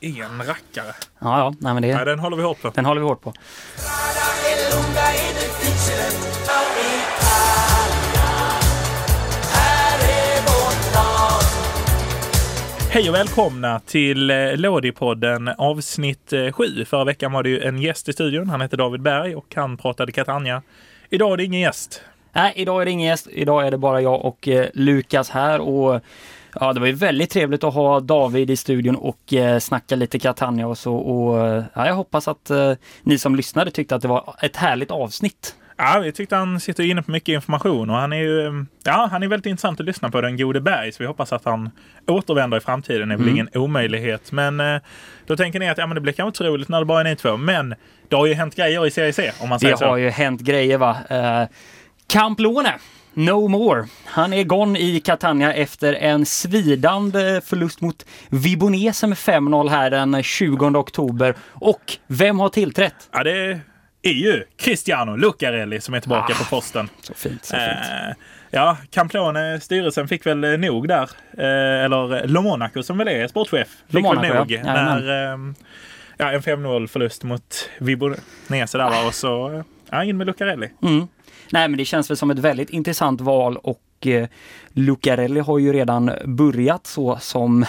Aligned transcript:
en 0.00 0.42
rackare. 0.46 0.94
Ja, 1.18 1.38
ja, 1.38 1.54
nej, 1.58 1.74
men 1.74 1.82
det, 1.82 1.94
Nej, 1.94 2.04
den 2.04 2.18
håller 2.18 2.36
vi 2.36 2.42
hårt 2.42 2.62
på. 2.62 2.70
den 2.74 2.84
håller 2.84 3.00
vi 3.00 3.06
hårt 3.06 3.20
på. 3.22 3.32
Hej 12.92 13.08
och 13.08 13.14
välkomna 13.14 13.80
till 13.80 14.30
eh, 14.30 14.56
Lådipodden 14.56 15.48
avsnitt 15.48 16.32
7. 16.52 16.84
Förra 16.84 17.04
veckan 17.04 17.32
var 17.32 17.42
det 17.42 17.48
ju 17.48 17.60
en 17.60 17.78
gäst 17.78 18.08
i 18.08 18.12
studion. 18.12 18.48
Han 18.48 18.60
heter 18.60 18.76
David 18.76 19.02
Berg 19.02 19.34
och 19.36 19.52
han 19.54 19.76
pratade 19.76 20.12
Catania. 20.12 20.62
Idag 21.10 21.32
är 21.32 21.36
det 21.36 21.44
ingen 21.44 21.60
gäst. 21.60 22.02
Nej, 22.32 22.52
idag 22.56 22.80
är 22.80 22.84
det 22.84 22.90
ingen 22.90 23.08
gäst. 23.08 23.26
Idag 23.30 23.66
är 23.66 23.70
det 23.70 23.78
bara 23.78 24.00
jag 24.00 24.24
och 24.24 24.48
eh, 24.48 24.66
Lukas 24.74 25.30
här 25.30 25.60
och 25.60 26.00
ja, 26.60 26.72
det 26.72 26.80
var 26.80 26.86
ju 26.86 26.92
väldigt 26.92 27.30
trevligt 27.30 27.64
att 27.64 27.74
ha 27.74 28.00
David 28.00 28.50
i 28.50 28.56
studion 28.56 28.96
och 28.96 29.32
eh, 29.32 29.58
snacka 29.58 29.96
lite 29.96 30.18
Catania 30.18 30.66
och 30.66 30.78
så 30.78 30.94
och 30.96 31.46
eh, 31.46 31.64
ja, 31.74 31.86
jag 31.86 31.94
hoppas 31.94 32.28
att 32.28 32.50
eh, 32.50 32.72
ni 33.02 33.18
som 33.18 33.34
lyssnade 33.36 33.70
tyckte 33.70 33.94
att 33.94 34.02
det 34.02 34.08
var 34.08 34.34
ett 34.42 34.56
härligt 34.56 34.90
avsnitt. 34.90 35.54
Ja, 35.76 36.00
vi 36.04 36.12
tyckte 36.12 36.36
han 36.36 36.60
sitter 36.60 36.84
inne 36.84 37.02
på 37.02 37.10
mycket 37.10 37.32
information 37.32 37.90
och 37.90 37.96
han 37.96 38.12
är 38.12 38.16
ju 38.16 38.46
eh, 38.46 38.52
ja, 38.84 39.08
han 39.12 39.22
är 39.22 39.28
väldigt 39.28 39.46
intressant 39.50 39.80
att 39.80 39.86
lyssna 39.86 40.10
på, 40.10 40.20
den 40.20 40.36
gode 40.36 40.60
Berg. 40.60 40.92
Så 40.92 41.02
vi 41.02 41.06
hoppas 41.06 41.32
att 41.32 41.44
han 41.44 41.70
återvänder 42.06 42.56
i 42.56 42.60
framtiden. 42.60 43.08
Det 43.08 43.14
är 43.14 43.16
väl 43.18 43.26
Mm. 43.26 43.34
ingen 43.34 43.48
omöjlighet. 43.54 44.32
Men 44.32 44.60
eh, 44.60 44.80
då 45.26 45.36
tänker 45.36 45.58
ni 45.60 45.68
att 45.68 45.78
ja, 45.78 45.86
men 45.86 45.94
det 45.94 46.00
blir 46.00 46.12
kanske 46.12 46.42
inte 46.42 46.52
roligt 46.52 46.68
när 46.68 46.78
det 46.80 46.84
bara 46.86 47.00
är 47.00 47.04
ni 47.04 47.16
två. 47.16 47.36
Men 47.36 47.74
det 48.08 48.16
har 48.16 48.26
ju 48.26 48.34
hänt 48.34 48.56
grejer 48.56 48.86
i 48.86 48.90
Serie 48.90 49.12
C 49.12 49.30
om 49.40 49.48
man 49.48 49.60
säger 49.60 49.76
Det 49.76 49.84
har 49.86 49.94
så. 49.94 49.98
ju 49.98 50.10
hänt 50.10 50.40
grejer 50.40 50.78
va. 50.78 50.96
Eh, 51.10 51.48
Camplone, 52.06 52.72
no 53.14 53.48
more. 53.48 53.86
Han 54.04 54.32
är 54.32 54.44
gone 54.44 54.78
i 54.78 55.00
Catania 55.00 55.52
efter 55.52 55.92
en 55.92 56.26
svidande 56.26 57.40
förlust 57.44 57.80
mot 57.80 58.06
Vibonese 58.28 59.06
med 59.06 59.18
5-0 59.18 59.68
här 59.68 59.90
den 59.90 60.22
20 60.22 60.66
oktober. 60.78 61.34
Och 61.48 61.96
vem 62.06 62.38
har 62.38 62.48
tillträtt? 62.48 62.94
Ja, 63.12 63.22
det 63.24 63.60
är 64.02 64.12
ju 64.12 64.44
Cristiano 64.56 65.16
Lucarelli 65.16 65.80
som 65.80 65.94
är 65.94 66.00
tillbaka 66.00 66.32
Ah, 66.32 66.38
på 66.38 66.44
posten. 66.44 66.88
Så 67.02 67.14
fint, 67.14 67.44
så 67.44 67.56
fint. 67.56 67.68
Eh, 67.68 68.14
ja, 68.50 68.76
Camplone, 68.90 69.60
styrelsen 69.60 70.08
fick 70.08 70.26
väl 70.26 70.44
eh, 70.44 70.50
nog 70.58 70.88
där. 70.88 71.10
Eh, 71.38 71.84
eller 71.84 72.26
Lo 72.26 72.42
Monaco 72.42 72.82
som 72.82 72.98
väl 72.98 73.08
är 73.08 73.28
sportchef. 73.28 73.68
Fick 73.86 73.94
Lo 73.94 74.00
Monaco, 74.00 74.28
väl 74.28 74.36
nog. 74.36 74.52
ja. 74.52 74.62
När, 74.62 75.32
eh, 75.32 75.38
ja, 76.16 76.30
en 76.32 76.42
5-0 76.42 76.86
förlust 76.86 77.22
mot 77.24 77.68
Vibonese 77.78 78.78
där 78.78 78.90
var 78.90 79.06
och 79.06 79.14
så 79.14 79.52
eh, 79.52 79.62
ja, 79.90 80.04
in 80.04 80.16
med 80.16 80.26
Lucarelli. 80.26 80.70
Mm. 80.82 81.08
Nej, 81.52 81.68
men 81.68 81.78
det 81.78 81.84
känns 81.84 82.10
väl 82.10 82.16
som 82.16 82.30
ett 82.30 82.38
väldigt 82.38 82.70
intressant 82.70 83.20
val 83.20 83.56
och 83.56 84.06
eh, 84.06 84.28
Lucarelli 84.72 85.40
har 85.40 85.58
ju 85.58 85.72
redan 85.72 86.10
börjat 86.24 86.86
så 86.86 87.18
som 87.20 87.64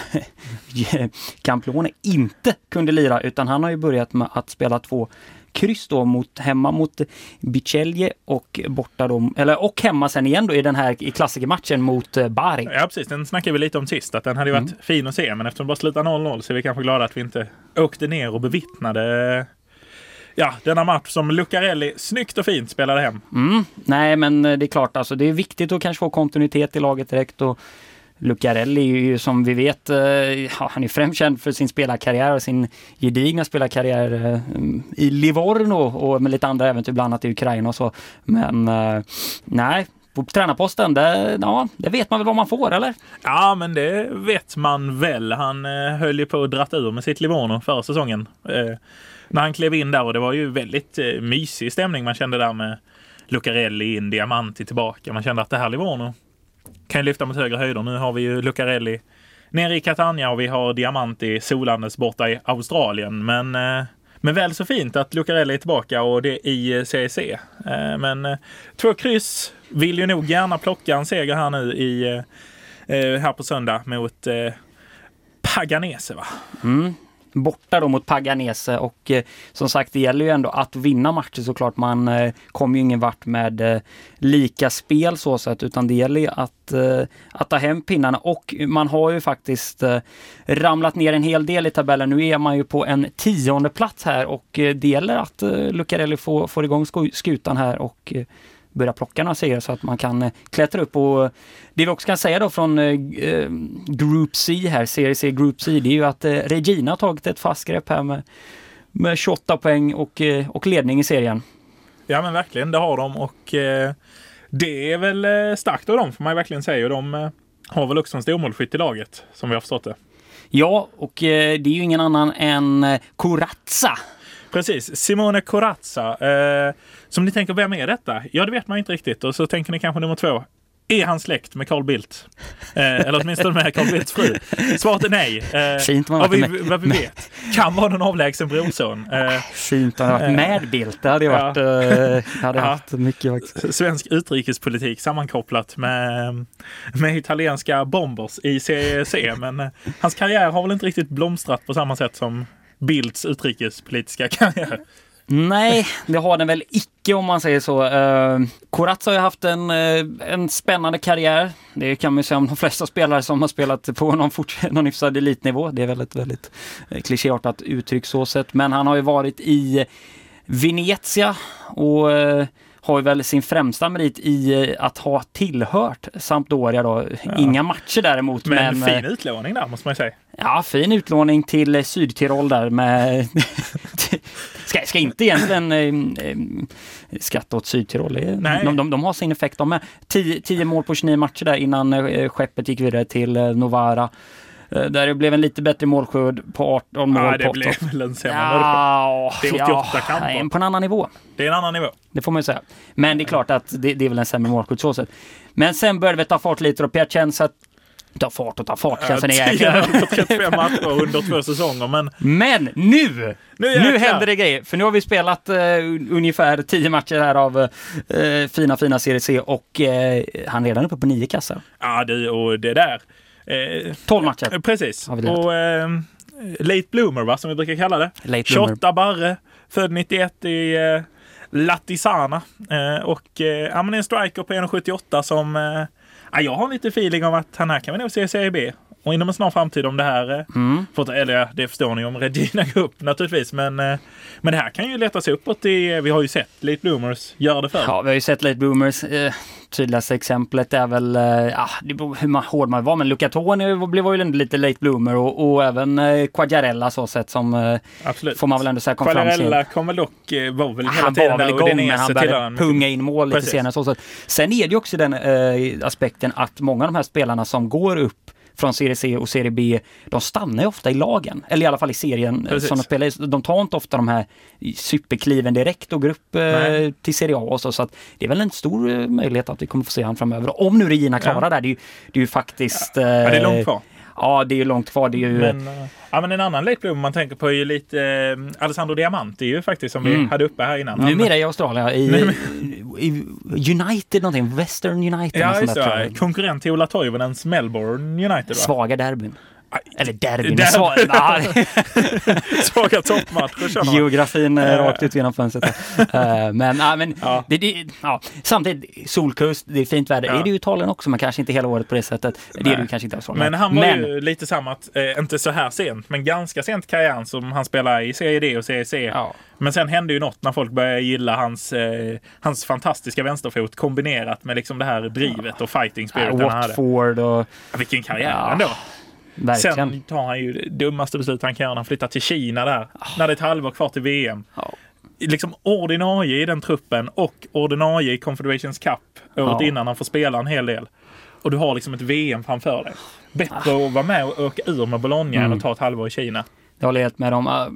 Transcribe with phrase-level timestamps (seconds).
[1.42, 5.08] Camplone inte kunde lira utan han har ju börjat med att spela två
[5.52, 7.00] kryss då mot, hemma mot
[7.40, 11.82] Bicelje och borta då, eller och hemma sen igen då i den här i klassikermatchen
[11.82, 12.64] mot eh, Bari.
[12.64, 13.08] Ja, precis.
[13.08, 14.14] Den snackade vi lite om sist.
[14.14, 15.34] Att den hade varit fin att se.
[15.34, 18.06] Men eftersom det bara slutade 0-0 så är vi kanske glada att vi inte åkte
[18.06, 19.46] ner och bevittnade
[20.34, 23.20] Ja, denna match som Lucarelli snyggt och fint spelade hem.
[23.32, 23.64] Mm.
[23.74, 26.80] Nej, men eh, det är klart, alltså, det är viktigt att kanske få kontinuitet i
[26.80, 27.42] laget direkt.
[27.42, 27.58] Och
[28.18, 32.34] Lucarelli är ju som vi vet, eh, ja, han är främst känd för sin spelarkarriär
[32.34, 34.40] och sin gedigna spelarkarriär eh,
[34.96, 37.92] i Livorno och med lite andra äventyr, bland annat i Ukraina och så.
[38.24, 38.70] Men
[39.44, 42.94] nej, på tränarposten, det, ja, det vet man väl vad man får, eller?
[43.22, 45.32] Ja, men det vet man väl.
[45.32, 48.28] Han eh, höll ju på att dra ur med sitt Livorno förra säsongen.
[48.48, 48.76] Eh,
[49.32, 52.38] när han klev in där och det var ju väldigt eh, mysig stämning man kände
[52.38, 52.78] där med
[53.28, 55.12] Lucarelli in, Diamanti tillbaka.
[55.12, 56.14] Man kände att det här Livorno
[56.88, 57.82] kan ju lyfta mot högre höjder.
[57.82, 59.00] Nu har vi ju Lucarelli
[59.50, 63.24] nere i Catania och vi har Diamanti solandes borta i Australien.
[63.24, 63.84] Men, eh,
[64.20, 67.18] men väl så fint att Lucarelli är tillbaka och det i eh, CEC.
[67.18, 67.38] Eh,
[67.98, 68.38] men eh,
[68.76, 73.32] två kryss vill ju nog gärna plocka en seger här nu i eh, eh här
[73.32, 74.52] på söndag mot eh,
[75.42, 76.14] Paganese.
[76.14, 76.26] Va?
[76.64, 76.94] Mm.
[77.32, 81.42] Borta då mot Paganese och eh, som sagt det gäller ju ändå att vinna matcher
[81.42, 81.76] såklart.
[81.76, 83.80] Man eh, kommer ju ingen vart med eh,
[84.18, 87.00] lika spel så sätt utan det gäller ju att, eh,
[87.32, 89.98] att ta hem pinnarna och man har ju faktiskt eh,
[90.46, 92.10] ramlat ner en hel del i tabellen.
[92.10, 96.16] Nu är man ju på en tionde plats här och eh, det gäller att Lucarelli
[96.16, 98.12] får, får igång skutan här och
[98.72, 101.30] börja plocka några segrar så att man kan eh, klättra upp och
[101.74, 103.48] det vi också kan säga då från eh, eh,
[103.86, 107.40] Group C här, Serie C Group C, det är ju att Regina har tagit ett
[107.40, 108.22] fast grepp här med,
[108.92, 111.42] med 28 poäng och, och ledning i serien.
[112.06, 113.54] Ja men verkligen, det har de och
[114.50, 116.88] det är väl starkt av dem får man verkligen säga.
[116.88, 117.30] De
[117.68, 119.94] har väl också en stormålskytt i laget som vi har förstått det.
[120.48, 123.98] Ja, och det är ju ingen annan än Corazza.
[124.52, 126.16] Precis, Simone Corazza.
[126.68, 126.74] Eh,
[127.08, 128.22] som ni tänker, vem är detta?
[128.32, 129.24] Ja, det vet man inte riktigt.
[129.24, 130.44] Och så tänker ni kanske nummer två.
[130.88, 132.26] Är han släkt med Carl Bildt?
[132.74, 134.34] Eh, eller åtminstone med Carl Bildts fru?
[134.78, 135.38] Svaret är nej.
[135.52, 137.30] Eh, Fint man vad, vi, med- vad vi vet.
[137.54, 139.06] Kan vara någon avlägsen brorson.
[139.12, 141.02] Eh, Fint att ha varit med Bildt.
[141.02, 141.30] Det hade Ja.
[141.32, 142.64] varit, eh, hade Ja.
[142.64, 143.74] haft mycket faktiskt.
[143.74, 146.46] svensk utrikespolitik sammankopplat med,
[146.94, 149.14] med italienska bombers i CEC.
[149.38, 149.68] Men eh,
[150.00, 152.46] hans karriär har väl inte riktigt blomstrat på samma sätt som
[152.82, 154.80] Bildts utrikespolitiska karriär.
[155.26, 157.84] Nej, det har den väl icke om man säger så.
[157.84, 161.52] Eh, uh, Corazza har ju haft en, eh, en spännande karriär.
[161.74, 164.58] Det kan man ju säga om de flesta spelare som har spelat på någon, fort,
[164.70, 165.70] någon hyfsad elitnivå.
[165.70, 166.50] Det är väl ett väldigt
[166.88, 168.54] eh, klichéartat uttryck så sett.
[168.54, 169.84] Men han har ju varit i
[170.46, 171.36] Venezia
[171.68, 172.46] och eh,
[172.84, 177.04] har ju väl sin främsta merit i eh, att ha tillhört Sampdoria då.
[177.38, 178.46] Inga matcher däremot.
[178.46, 180.12] Men, Men, eh, fin utlåning där måste man ju säga.
[180.38, 183.28] Ja, fin utlåning till eh, Sydtirol där med...
[184.66, 186.36] ska, ska inte egentligen eh, eh,
[187.20, 188.14] skratta åt Sydtirol.
[188.64, 189.80] De, de, de har sin effekt de med.
[190.08, 194.08] 10 mål på 29 matcher där innan eh, skeppet gick vidare till eh, Novara.
[194.76, 197.22] Eh, där det blev en lite bättre målskörd på 18 mål.
[197.24, 198.62] Ja, på det åtta- blev väl en sämre målskörd.
[198.62, 200.26] Ja, Det är 88 kamper.
[200.26, 201.08] nej, på en annan nivå.
[201.36, 201.86] Det är en annan nivå.
[202.12, 202.60] Det får man ju säga.
[202.94, 205.08] Men det är klart att det, det är väl en sämre målskytt så sett.
[205.54, 207.48] Men sen började vi ta fart lite och Piacenza
[208.18, 209.82] Ta fart och ta fart känns det Ja, jäkla.
[209.86, 211.88] 10 på 35 matcher under två säsonger.
[211.88, 213.36] Men Men nu!
[213.56, 214.62] Nu Nu, händer det grejer.
[214.62, 217.68] För nu har vi spelat un- ungefär 10 matcher här av eh,
[218.52, 221.60] fina, fina Serie C och eh, han är redan uppe på nio kassar.
[221.80, 223.00] ja, du och det där.
[223.46, 224.60] Eh, 12 matcher.
[224.60, 225.08] Precis.
[225.08, 225.88] Och eh,
[226.60, 228.10] late bloomer va, som vi brukar kalla det.
[228.22, 228.68] Late bloomer.
[228.68, 229.36] 28 barre,
[229.68, 231.02] född 91 i eh,
[231.50, 232.42] Latisana.
[232.70, 235.56] Eh, och eh, ja, men en striker på 1,78 som...
[235.56, 235.84] Eh,
[236.32, 238.50] ja, jag har lite feeling om att han här kan vi nog se i Serie
[238.50, 238.72] B.
[239.02, 240.38] Och inom en snar framtid om det här...
[240.38, 240.86] Eh, Mm.
[240.94, 243.52] får, eller det förstår ni om Regina går upp naturligtvis.
[243.52, 243.98] Men, eh,
[244.40, 245.64] men det här kan ju leta sig uppåt.
[245.64, 247.84] I, vi har ju sett late bloomers göra det förr.
[247.86, 249.04] Ja, vi har ju sett late boomers.
[249.04, 249.32] Eh,
[249.70, 253.28] tydligaste exemplet är väl, eh, ja, det beror hur man, hård man var, men Luca
[253.28, 257.30] Toni blev var ju ändå lite late bloomer och, och även eh, Quagliarella så sett
[257.30, 258.38] som, eh, Absolut.
[258.38, 261.02] får man väl ändå säga kom fram Quagliarella kom väl dock, eh, var väl hela
[261.02, 263.50] Han tiden var väl igång, Udinese han började punga in mål lite Precis.
[263.50, 263.72] senare.
[263.72, 263.94] Så, så.
[264.26, 267.68] Sen är det ju också den eh, aspekten att många av de här spelarna som
[267.68, 271.44] går upp från Serie C och Serie B, de stannar ju ofta i lagen.
[271.48, 272.68] Eller i alla fall i serien eh, Precis.
[272.68, 273.26] som de spelar.
[273.26, 274.26] De tar inte ofta de här
[274.76, 276.92] superkliven direkt och går upp eh, Nej.
[276.92, 277.72] till Serie A och så.
[277.72, 280.16] Så att det är väl en stor eh, möjlighet att vi kommer få se han
[280.16, 280.62] framöver.
[280.62, 281.50] Om nu Regina klarar Ja.
[281.50, 281.76] det, det är ju,
[282.12, 282.92] det är ju faktiskt...
[282.96, 283.80] Ja, det är långt kvar.
[284.16, 285.08] Ja, det är ju långt kvar.
[285.08, 285.38] Det är ju...
[285.38, 285.68] Men,
[286.10, 289.44] ja, men en annan late bloomer man tänker på är ju lite eh, Alessandro Diamanti
[289.46, 290.30] ju faktiskt som vi Mm.
[290.30, 290.98] hade uppe här innan.
[290.98, 292.08] Numera i Australien, i
[293.54, 295.40] United någonting, Western United.
[295.40, 296.12] Ja, just det.
[296.18, 298.54] Konkurrent till Ola Toivonens Melbourne United va?
[298.54, 299.36] Svaga derbyn.
[299.96, 301.06] Eller derbyn, Derby.
[301.54, 301.66] nej,
[302.62, 303.94] Svaga toppmatcher känner man.
[303.94, 304.78] geografin Eh.
[304.78, 305.76] rakt ut genom fönstret.
[306.14, 307.44] Eh, men ja, men Ja.
[307.48, 308.20] det, det, ja.
[308.42, 310.28] samtidigt, solkust, det är fint väder.
[310.28, 310.34] Ja.
[310.40, 312.38] Är det ju Italien också, men kanske inte hela året på det sättet.
[312.54, 312.76] Det är Nej.
[312.76, 313.50] det ju kanske inte Australien.
[313.50, 316.62] Men han var Men- ju lite samma, att, eh, inte så här sent, men ganska
[316.62, 319.02] sent karriären som han spelade i Serie D och Serie C.
[319.04, 319.34] Ja.
[319.58, 324.44] Men sen hände ju något när folk började gilla hans, eh, hans fantastiska vänsterfot kombinerat
[324.44, 326.68] med liksom det här drivet och fighting spiriten han hade.
[326.68, 327.46] Watford och
[327.78, 328.70] Vilken karriär Ja, ändå.
[329.34, 329.76] Verkligen.
[329.90, 332.64] Sen tar han ju det dummaste beslut han kan göra när han flyttar till Kina
[332.64, 332.88] där.
[333.18, 334.44] När det är ett halvår kvar till VM.
[334.54, 334.72] Ja.
[335.18, 338.98] Liksom ordinarie i den truppen och ordinarie i Confederations Cup
[339.36, 339.62] året Ja.
[339.62, 340.88] innan han får spela en hel del.
[341.42, 342.92] Och du har liksom ett VM framför dig.
[343.32, 345.56] Bättre att vara med och åka ur med Bologna än Mm.
[345.58, 346.44] att ta ett halvår i Kina.
[346.78, 347.46] Jag håller helt med dem.
[347.46, 347.68] Ah,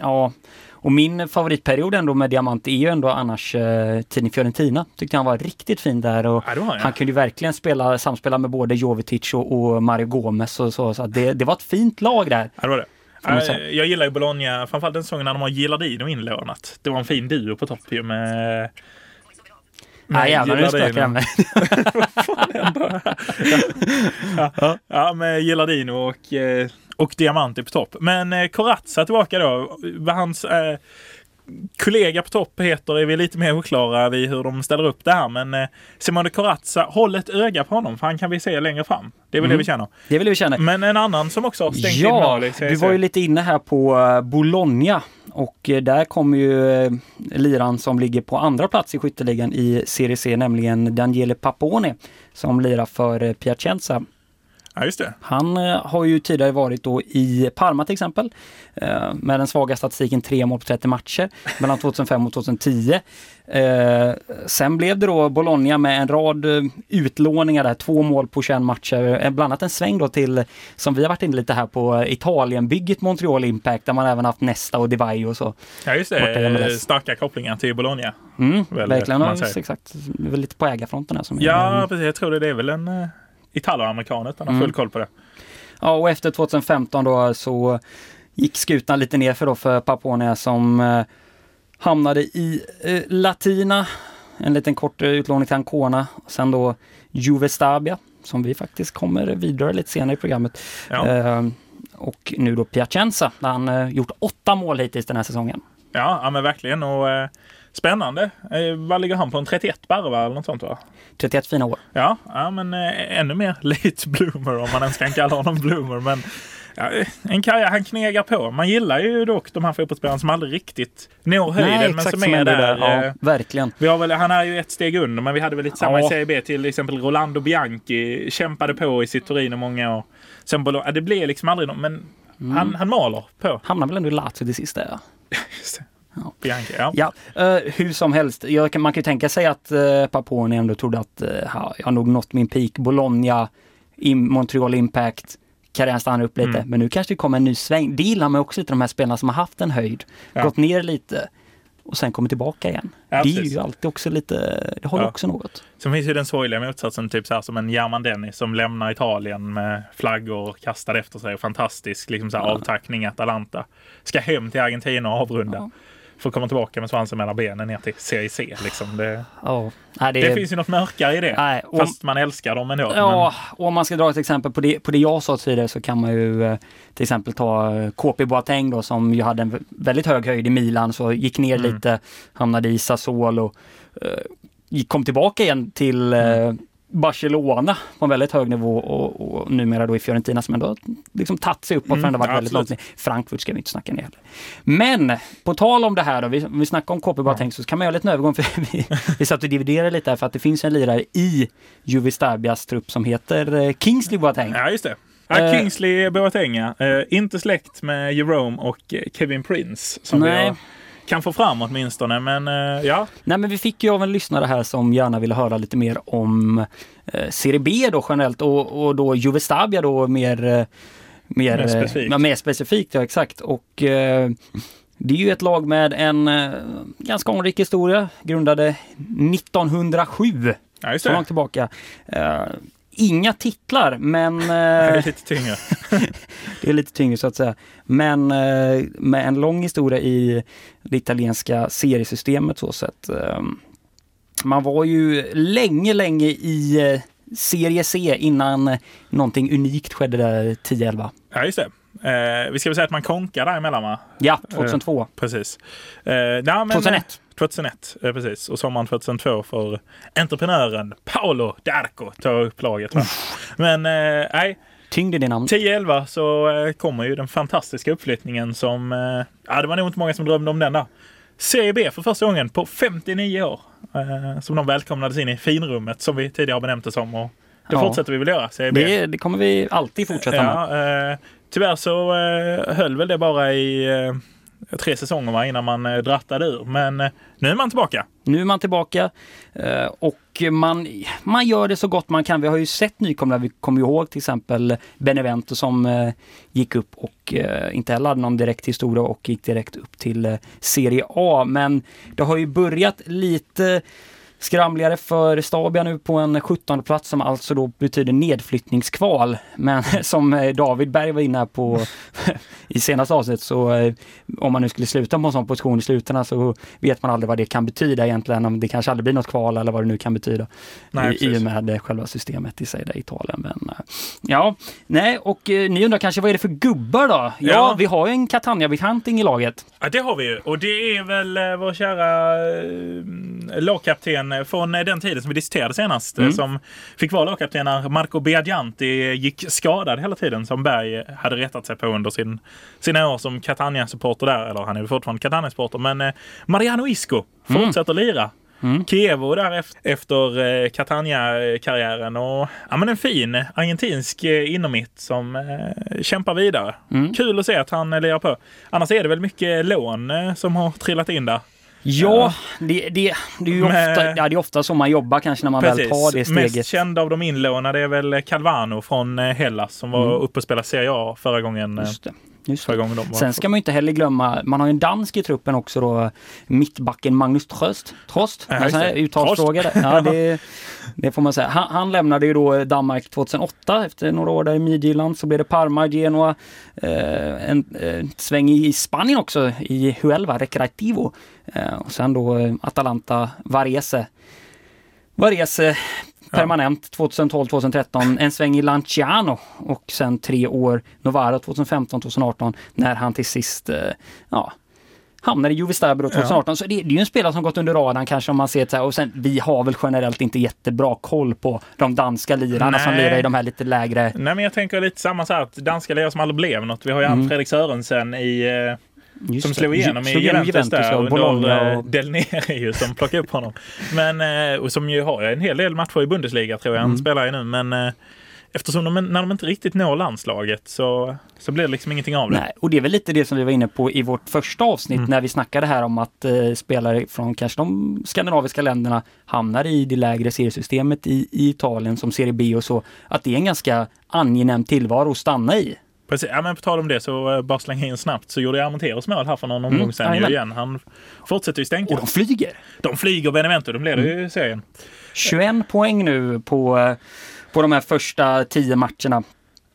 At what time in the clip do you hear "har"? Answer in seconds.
15.42-15.48, 41.64-41.72, 55.86-56.04, 71.02-71.08, 84.46-84.54, 123.86-123.98, 141.84-141.92, 149.28-149.36, 154.88-154.98, 210.48-210.56, 276.56-276.60, 292.48-292.56, 302.22-302.36, 327.84-328.06, 329.98-330.16, 360.56-360.70, 374.60-374.66, 409.38-409.64, 416.92-417.00, 425.02-425.22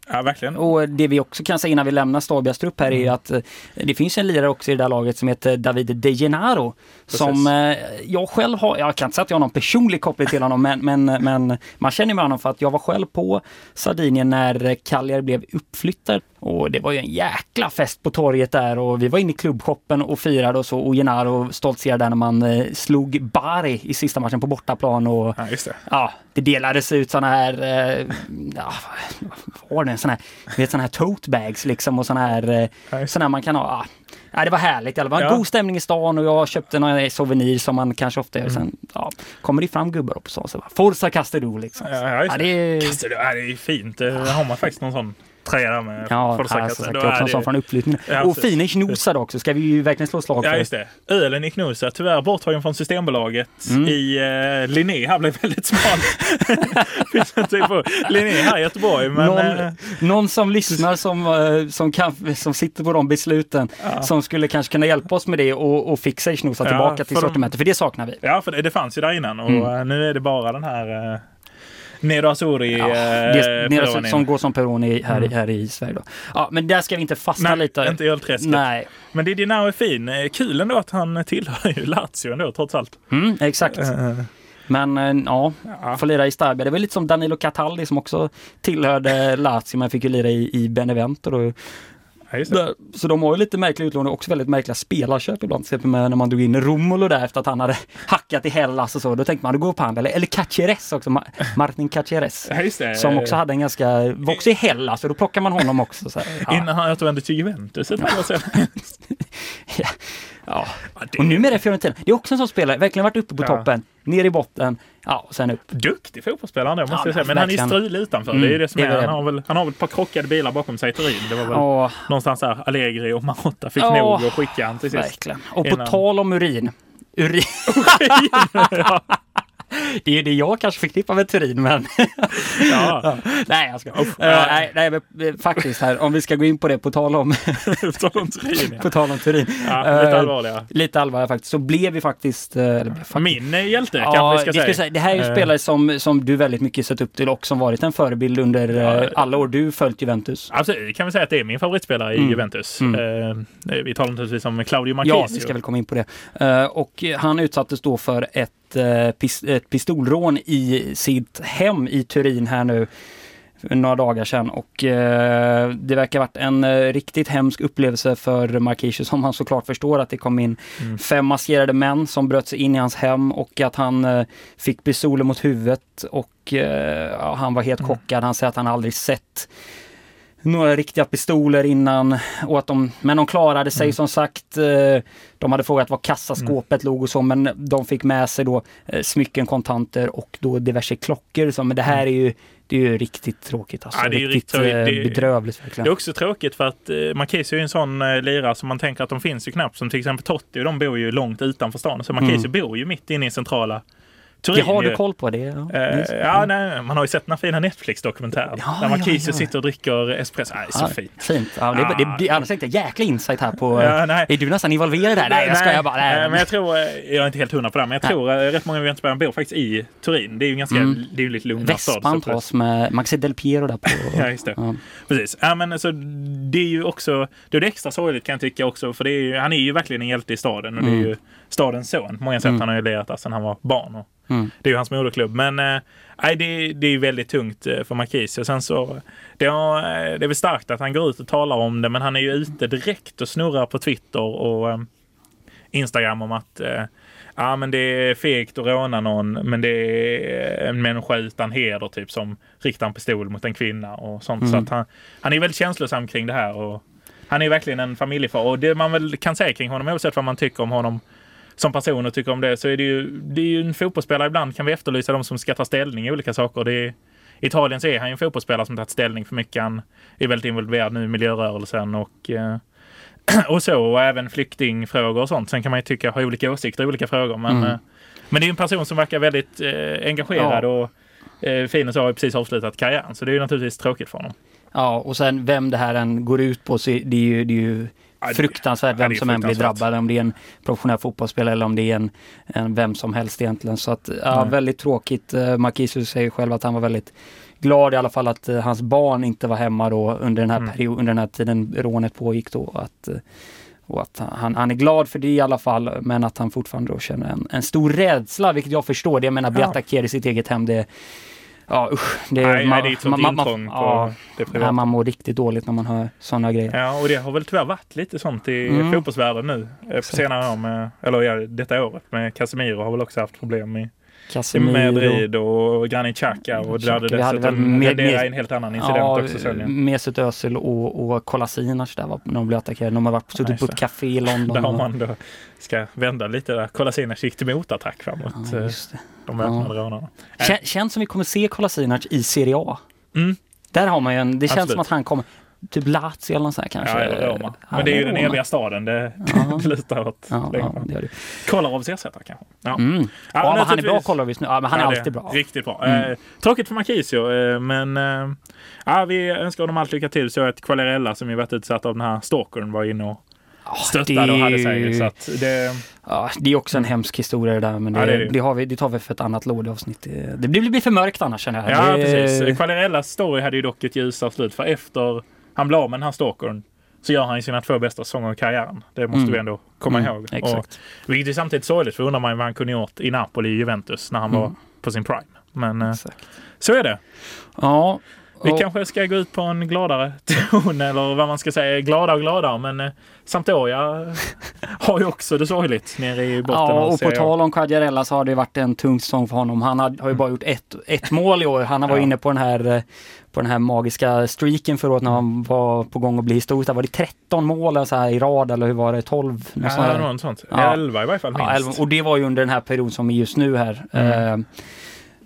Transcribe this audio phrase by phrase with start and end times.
[0.08, 0.56] Ja, verkligen.
[0.58, 3.02] Och det vi också kan säga innan vi lämnar Stabias trupp här är Mm.
[3.04, 3.40] ju att eh,
[3.76, 6.74] det finns en lirare också i det där laget som heter David De Gennaro.
[7.18, 10.28] Som eh, jag själv har, jag kan inte säga att jag har någon personlig koppling
[10.28, 13.42] till honom men, men, men man känner med honom för att jag var själv på
[13.74, 16.22] Sardinien när Cagliari blev uppflyttad.
[16.40, 19.36] Och det var ju en jäkla fest på torget där och vi var inne i
[19.36, 23.94] klubbshoppen och firade och så och Gennaro stoltserade där när man eh, slog Bari i
[23.94, 25.76] sista matchen på bortaplan och Ja, det.
[25.92, 28.06] Ja, det delades ut såna här, eh,
[28.56, 28.74] ja,
[29.70, 30.22] vad var det, såna här,
[30.58, 33.56] vet, såna här tote bags liksom och såna här, eh, Ja, såna här man kan
[33.56, 33.64] ha.
[33.64, 33.86] Ja.
[34.34, 35.22] Ja, det var härligt i alla fall.
[35.22, 35.36] Ja.
[35.36, 38.48] God stämning i stan och jag köpte några souvenir som man kanske ofta Mm.
[38.54, 38.60] gör.
[38.60, 39.12] Sen ja,
[39.42, 40.48] kommer det fram gubbar upp och så.
[40.48, 41.88] så bara, Forza Castello liksom.
[41.92, 43.16] Ja, ja, just Ja, det är, du?
[43.16, 44.02] Ja, det är fint.
[44.02, 45.14] Eh, har man faktiskt någon sån
[45.50, 48.02] tröja där med ja, ja, Kastar, som sagt, är också det- från uppflyttningen.
[48.10, 50.58] Ja, och fina Schnosad också, ska vi ju verkligen slå slag Ja, för.
[50.58, 50.88] just det.
[51.08, 53.88] Ölen i Knosa, tyvärr borttagen från Systembolaget Mm.
[53.88, 54.20] i
[54.64, 55.08] uh, Linné.
[55.08, 56.00] Här blev väldigt smal.
[57.12, 59.10] Finns typ på Linné här i Göteborg.
[59.10, 63.70] Men, någon, eh, någon som lyssnar som, eh, som, kan, som sitter på de besluten
[63.96, 64.02] Ja.
[64.02, 67.06] som skulle kanske kunna hjälpa oss med det och, och fixa Schnosad Ja, tillbaka till
[67.06, 68.16] för de- sortimentet, för det saknar vi.
[68.22, 69.64] ja, för det, det fanns ju där innan och Mm.
[69.80, 71.20] eh, nu är det bara den här uh,
[72.04, 75.32] Nero Azuri Ja, uh, det, det som, som går som Peroni här, Mm.
[75.32, 75.94] här i Sverige.
[75.94, 76.02] Då.
[76.34, 77.88] Ja, men där ska vi inte fastna Nej, lite.
[77.92, 78.50] inte ölträsket.
[78.50, 80.10] Nej, Men Didi Now är fin.
[80.10, 83.00] Eh, Kul ändå att han tillhör ju Lazio ändå trots allt.
[83.12, 83.78] mm, exakt.
[83.78, 84.14] Eh,
[84.68, 85.98] Men eh, ja, ja.
[85.98, 86.66] får lira i Stabia.
[86.66, 88.30] Det var lite som Danilo Cataldi som också
[88.62, 91.30] tillhörde Lazio men fick ju lira i, i Benevento.
[91.30, 91.54] Då.
[92.56, 95.66] Där- Så de har ju lite märkliga utlåning och också väldigt märkliga spelarköp ibland.
[95.66, 98.96] Till exempel när man drog in Romulo där efter att han hade hackat i Hellas
[98.96, 99.16] och så.
[99.16, 99.98] Då tänkte man, det går på han.
[99.98, 101.24] Eller, eller Caceres också, Ma-
[101.58, 102.48] Martin Caceres.
[102.90, 102.96] Ja.
[102.96, 106.10] Som också hade en ganska, var också i Hellas, så då plockar man honom också.
[106.10, 106.28] Så här.
[106.48, 106.54] Ja.
[106.58, 108.00] Innan han återvände till Juventus ett.
[109.78, 109.86] Ja.
[110.46, 110.66] Ja,
[111.12, 113.44] det- Och numera är Fiorentina, det är också en sån spelare, verkligen varit uppe på
[113.44, 113.48] Ja.
[113.48, 115.68] toppen, ner i botten, ja och sen upp.
[115.72, 117.26] Duktig fotbollsspelare ändå måste Ja, jag säga.
[117.28, 117.70] Men han är verkligen.
[117.70, 118.32] strulig utanför.
[118.32, 118.92] Mm, det är det som det är.
[118.92, 121.16] är Han har, väl, han har väl ett par krockade bilar bakom sig i Turin.
[121.30, 124.80] Det var väl Ja, någonstans där Allegri och Marotta fick Ja, nog och skicka han
[124.80, 125.04] till sist.
[125.04, 125.42] verkligen.
[125.52, 126.72] Och på Innan- tal om urin.
[127.18, 127.42] Urin.
[128.72, 129.02] ja,
[130.04, 131.88] Det är det jag kanske förknippar med Turin, men
[132.72, 133.18] ja.
[133.48, 133.90] nej jag ska.
[133.92, 134.46] Uff, Eh, ja.
[134.50, 137.32] nej, nej, men faktiskt här, om vi ska gå in på det på tal om,
[137.84, 138.80] På tal om Turin.
[138.82, 139.46] på tal om Turin.
[139.68, 140.66] Ja, lite Eh, allvarliga.
[140.70, 144.52] Lite allvarliga faktiskt, så blev vi faktiskt, eh, faktiskt Min hjälte Ja, kanske vi ska
[144.52, 144.74] det, ska säga.
[144.76, 144.90] säga.
[144.90, 147.60] det här är ju spelare som, som du väldigt mycket sett upp till och som
[147.60, 149.10] varit en förebild under Ja.
[149.16, 150.50] alla år du följt Juventus.
[150.54, 152.30] Absolut, kan vi säga att det är min favoritspelare i Mm.
[152.30, 152.82] Juventus.
[152.82, 153.46] Mm.
[153.86, 155.36] Vi talar naturligtvis om Claudio Ja, Marchisio.
[155.36, 156.06] vi ska väl komma in på det.
[156.68, 162.48] Och han utsattes då för ett, eh, pis, ett pistolrån i sitt hem i Turin
[162.48, 162.88] här nu
[163.70, 169.04] några dagar sedan och eh, det verkar varit en eh, riktigt hemsk upplevelse för Marquisio
[169.06, 170.98] som han såklart förstår att det kom in Mm.
[170.98, 174.26] fem maskerade män som bröt sig in i hans hem och att han eh,
[174.58, 177.90] fick pistoler mot huvudet och eh, han var helt Mm.
[177.90, 178.24] chockad.
[178.24, 179.50] Han säger att han aldrig sett
[180.44, 183.94] några riktiga pistoler innan och att de, men de klarade sig Mm.
[183.94, 184.58] som sagt.
[184.58, 185.04] Eh,
[185.38, 189.02] de hade frågat var kassaskåpet låg och så men de fick med sig då eh,
[189.02, 191.52] smycken, kontanter och då diverse klockor.
[191.52, 192.34] Så, men det här är ju,
[192.68, 194.00] det är ju riktigt tråkigt alltså.
[194.00, 194.12] Mm.
[194.14, 195.92] Ja, det är ju riktigt riktigt eh, Det- bedrövligt Det är verkligen.
[195.92, 199.10] också tråkigt för att eh, Marquisio är en sån eh, lirare som man tänker att
[199.10, 199.78] de finns ju knappt.
[199.78, 202.04] Som till exempel Totti de bor ju långt utanför stan.
[202.04, 203.82] Så Marquisio bor ju mitt inne i centrala
[204.46, 204.66] Det Turin.
[204.66, 204.90] har ju.
[204.90, 205.38] du koll på det?
[205.38, 208.58] Ja, Eh, det ja, nej, man har ju sett den här fina Netflix-dokumentären.
[208.58, 210.54] Ja, där Marquisio ja, sitter och dricker espresso.
[210.56, 211.12] Nej, så fint.
[211.24, 211.50] Fint.
[211.60, 213.84] Ja, det, det, det, annars tänkte jag jäkla insight här på...
[213.84, 214.26] Ja, nej.
[214.30, 215.30] Är du nästan involverad där?
[215.30, 215.96] Nej, jag skojar bara.
[215.96, 218.32] Nej, men jag tror, eh, jag är inte helt hundra på det, men jag tror
[218.32, 220.40] eh, rätt många Juventusspelare bor faktiskt i Turin.
[220.40, 221.04] Det är ju ganska, Mm.
[221.14, 221.96] det är ju lite lugnare stad.
[221.96, 223.90] Vespan så tas med Maxi Del Piero där på...
[224.18, 224.54] Ja, just det.
[224.58, 224.76] Ja.
[225.08, 225.38] Precis.
[225.42, 225.92] Ja, men alltså,
[226.52, 229.10] det är ju också, det är det extra sorgligt kan jag tycka också, för det
[229.12, 231.06] är ju, han är ju verkligen en hjälte i staden och det är Mm.
[231.08, 231.16] ju
[231.54, 232.50] stadens son många sätt.
[232.50, 232.60] Mm.
[232.60, 233.96] Han har ju lirat där sedan han var barn.
[233.96, 234.52] Och Mm.
[234.62, 235.36] det är ju hans moderklubb.
[235.36, 235.82] Men eh,
[236.24, 238.46] nej, det, det är ju väldigt tungt eh, för Marquis.
[238.48, 239.02] sen så,
[239.38, 241.90] det, har, eh, det är väl starkt att han går ut och talar om det,
[241.90, 244.80] men han är ju ute direkt och snurrar på Twitter och
[245.72, 246.62] Instagram om att
[247.36, 251.88] Ja men det är fegt att råna någon men det är en människa utan heder
[251.88, 254.44] typ som riktar en pistol mot en kvinna och sånt.
[254.44, 254.64] Så Mm.
[254.64, 254.86] att han,
[255.22, 256.84] han är väldigt känslosam kring det här och
[257.28, 258.42] han är verkligen en familjefar.
[258.42, 261.00] Och det man väl kan säga kring honom oavsett vad man tycker om honom
[261.56, 264.28] som person och tycker om det så är det ju, det är ju en fotbollsspelare.
[264.28, 266.64] Ibland kan vi efterlysa de som ska ta ställning i olika saker.
[266.64, 266.94] Det är,
[267.40, 269.62] I Italien så är han ju en fotbollsspelare som tagit ställning för mycket.
[269.64, 269.82] Han
[270.20, 272.58] är väldigt involverad nu i miljörörelsen och eh,
[273.50, 275.50] och så och även flyktingfrågor och sånt.
[275.50, 277.38] Sen kan man ju tycka ha olika åsikter i olika frågor.
[277.38, 277.70] Men, Mm.
[277.70, 277.78] eh,
[278.30, 280.68] men det är ju en person som verkar väldigt eh, engagerad Ja.
[280.68, 283.16] och eh, fin och så har ju precis avslutat karriären.
[283.16, 284.34] Så det är ju naturligtvis tråkigt för honom.
[284.74, 287.54] Ja, och sen vem det här än går ut på så det är ju, det
[287.54, 287.88] är ju
[288.36, 289.94] fruktansvärt vem som än blir drabbad.
[289.94, 290.34] Om det är en
[290.66, 292.10] professionell fotbollsspelare eller om det är en,
[292.46, 293.78] en vem som helst egentligen.
[293.78, 294.52] Så att, ja, Nej.
[294.52, 295.34] väldigt tråkigt.
[295.34, 297.14] Eh, Marquisio säger själv att han var väldigt
[297.60, 300.58] glad i alla fall att eh, hans barn inte var hemma då under den här
[300.58, 300.72] Mm.
[300.72, 302.72] perioden, under den här tiden rånet pågick då.
[302.76, 303.14] Att, eh,
[303.86, 306.94] och att han, han är glad för det i alla fall, men att han fortfarande
[306.94, 309.20] då känner en, en stor rädsla, vilket jag förstår.
[309.20, 309.68] Det jag menar, bli Ja.
[309.68, 310.86] attackerad i sitt eget hem, det
[311.68, 312.20] Ja usch.
[312.30, 314.72] Det, Nej, man- nej, det är ett sånt intrång på ja, det privata.
[314.72, 316.78] man mår riktigt dåligt när man hör sådana grejer.
[316.78, 318.92] Ja, och det har väl tyvärr varit lite sånt i Mm.
[318.94, 320.16] fotbollsvärlden nu eh, på Exakt.
[320.18, 320.56] senare år.
[320.56, 323.90] Med, eller ja, detta året med Casemiro har väl också haft problem i
[324.32, 324.92] Casemiro.
[324.92, 329.22] Madrid och Granit Xhaka och det hade dessutom med- med- en helt annan incident Ja,
[329.22, 329.68] också ja.
[329.68, 332.96] Mesut Özil och, och Kolasinac där var, när de blev attackerade.
[332.96, 334.54] De har varit suttit på ett café i London.
[334.54, 335.08] Där har och- man då
[335.60, 336.68] ska vända lite där.
[336.68, 338.68] Kolasinac gick till motattack framåt Ja, eh,
[339.26, 340.08] de väpnade rånarna.
[340.40, 342.78] Kän, känns som vi kommer se Kolasinac i Serie A.
[343.16, 343.36] Mm.
[343.72, 344.72] Där har man ju en, det känns Absolut.
[344.72, 345.26] som att han kommer,
[345.70, 346.98] typ Lazio eller något sånt kanske.
[346.98, 347.54] Ja, eller Roma.
[347.70, 349.60] Men det är ju den eviga staden det Ja.
[349.70, 350.28] lutar åt.
[350.30, 351.08] Ja, ja, det gör det.
[351.50, 352.46] Kolarovs ersättare kanske.
[352.62, 352.76] Ja.
[352.76, 352.98] Mm.
[353.02, 354.48] Ja, Ja, men han är bra kollar vi nu.
[354.48, 355.32] Ja, men han är det alltid bra.
[355.34, 355.84] Riktigt bra.
[355.86, 356.12] Mm.
[356.12, 358.34] Eh, tråkigt för Marquisio, eh, men eh,
[358.86, 360.30] ja, vi önskar honom allt lycka till.
[360.32, 363.22] Så att Quagliarella som ju varit utsatt av den här stalkern var inne och
[363.86, 364.94] stöttade och hade sig.
[364.94, 365.72] Så att det,
[366.08, 368.40] Ja, det är också en hemsk historia det där men det, Ja, det det, det.
[368.40, 370.02] har vi, det tar vi för ett annat lådavsnitt.
[370.02, 371.80] Det, det blir, blir för mörkt annars känner jag.
[371.92, 372.58] ja, det, precis.
[372.58, 374.54] Quagliarellas story hade ju dock ett ljusare slut.
[374.54, 375.24] För efter
[375.54, 376.64] han blev av med den här stalkern
[377.02, 378.84] så gör han ju sina två bästa säsonger i karriären.
[378.94, 379.32] Det måste Mm.
[379.32, 380.28] vi ändå komma Mm, ihåg.
[380.32, 380.80] exakt.
[381.04, 383.54] Och, vilket är samtidigt sorgligt för undrar man vad han kunde gjort i Napoli och
[383.54, 384.42] Juventus när han Mm.
[384.42, 385.24] var på sin prime.
[385.52, 385.94] Men eh,
[386.60, 387.00] så är det.
[387.62, 388.00] Ja.
[388.44, 390.12] Vi och- kanske ska gå ut på en gladare
[390.52, 392.58] ton eller vad man ska säga, glada och gladare.
[392.58, 392.92] Men eh,
[393.26, 393.78] Sampdoria
[394.80, 398.16] har ju också det sorgligt nere i botten Ja, och på tal om Quagliarella så
[398.16, 399.62] har det varit en tung säsong för honom.
[399.62, 401.62] Han har, har ju bara gjort ett, ett mål i år.
[401.62, 401.98] Han var Ja.
[402.04, 402.82] inne på den här eh,
[403.32, 406.74] på den här magiska streaken förra året när han var på gång att bli historisk.
[406.74, 409.02] Var det 13 mål så här i rad eller hur var det?
[409.02, 409.50] 12?
[409.54, 410.44] Något Ja, något sånt.
[410.52, 410.74] Ja.
[410.74, 411.68] 11 i varje fall Ja, minst.
[411.68, 413.86] 11, och det var ju under den här perioden som är just nu här.
[413.92, 414.40] Mm.
[414.42, 414.46] Eh,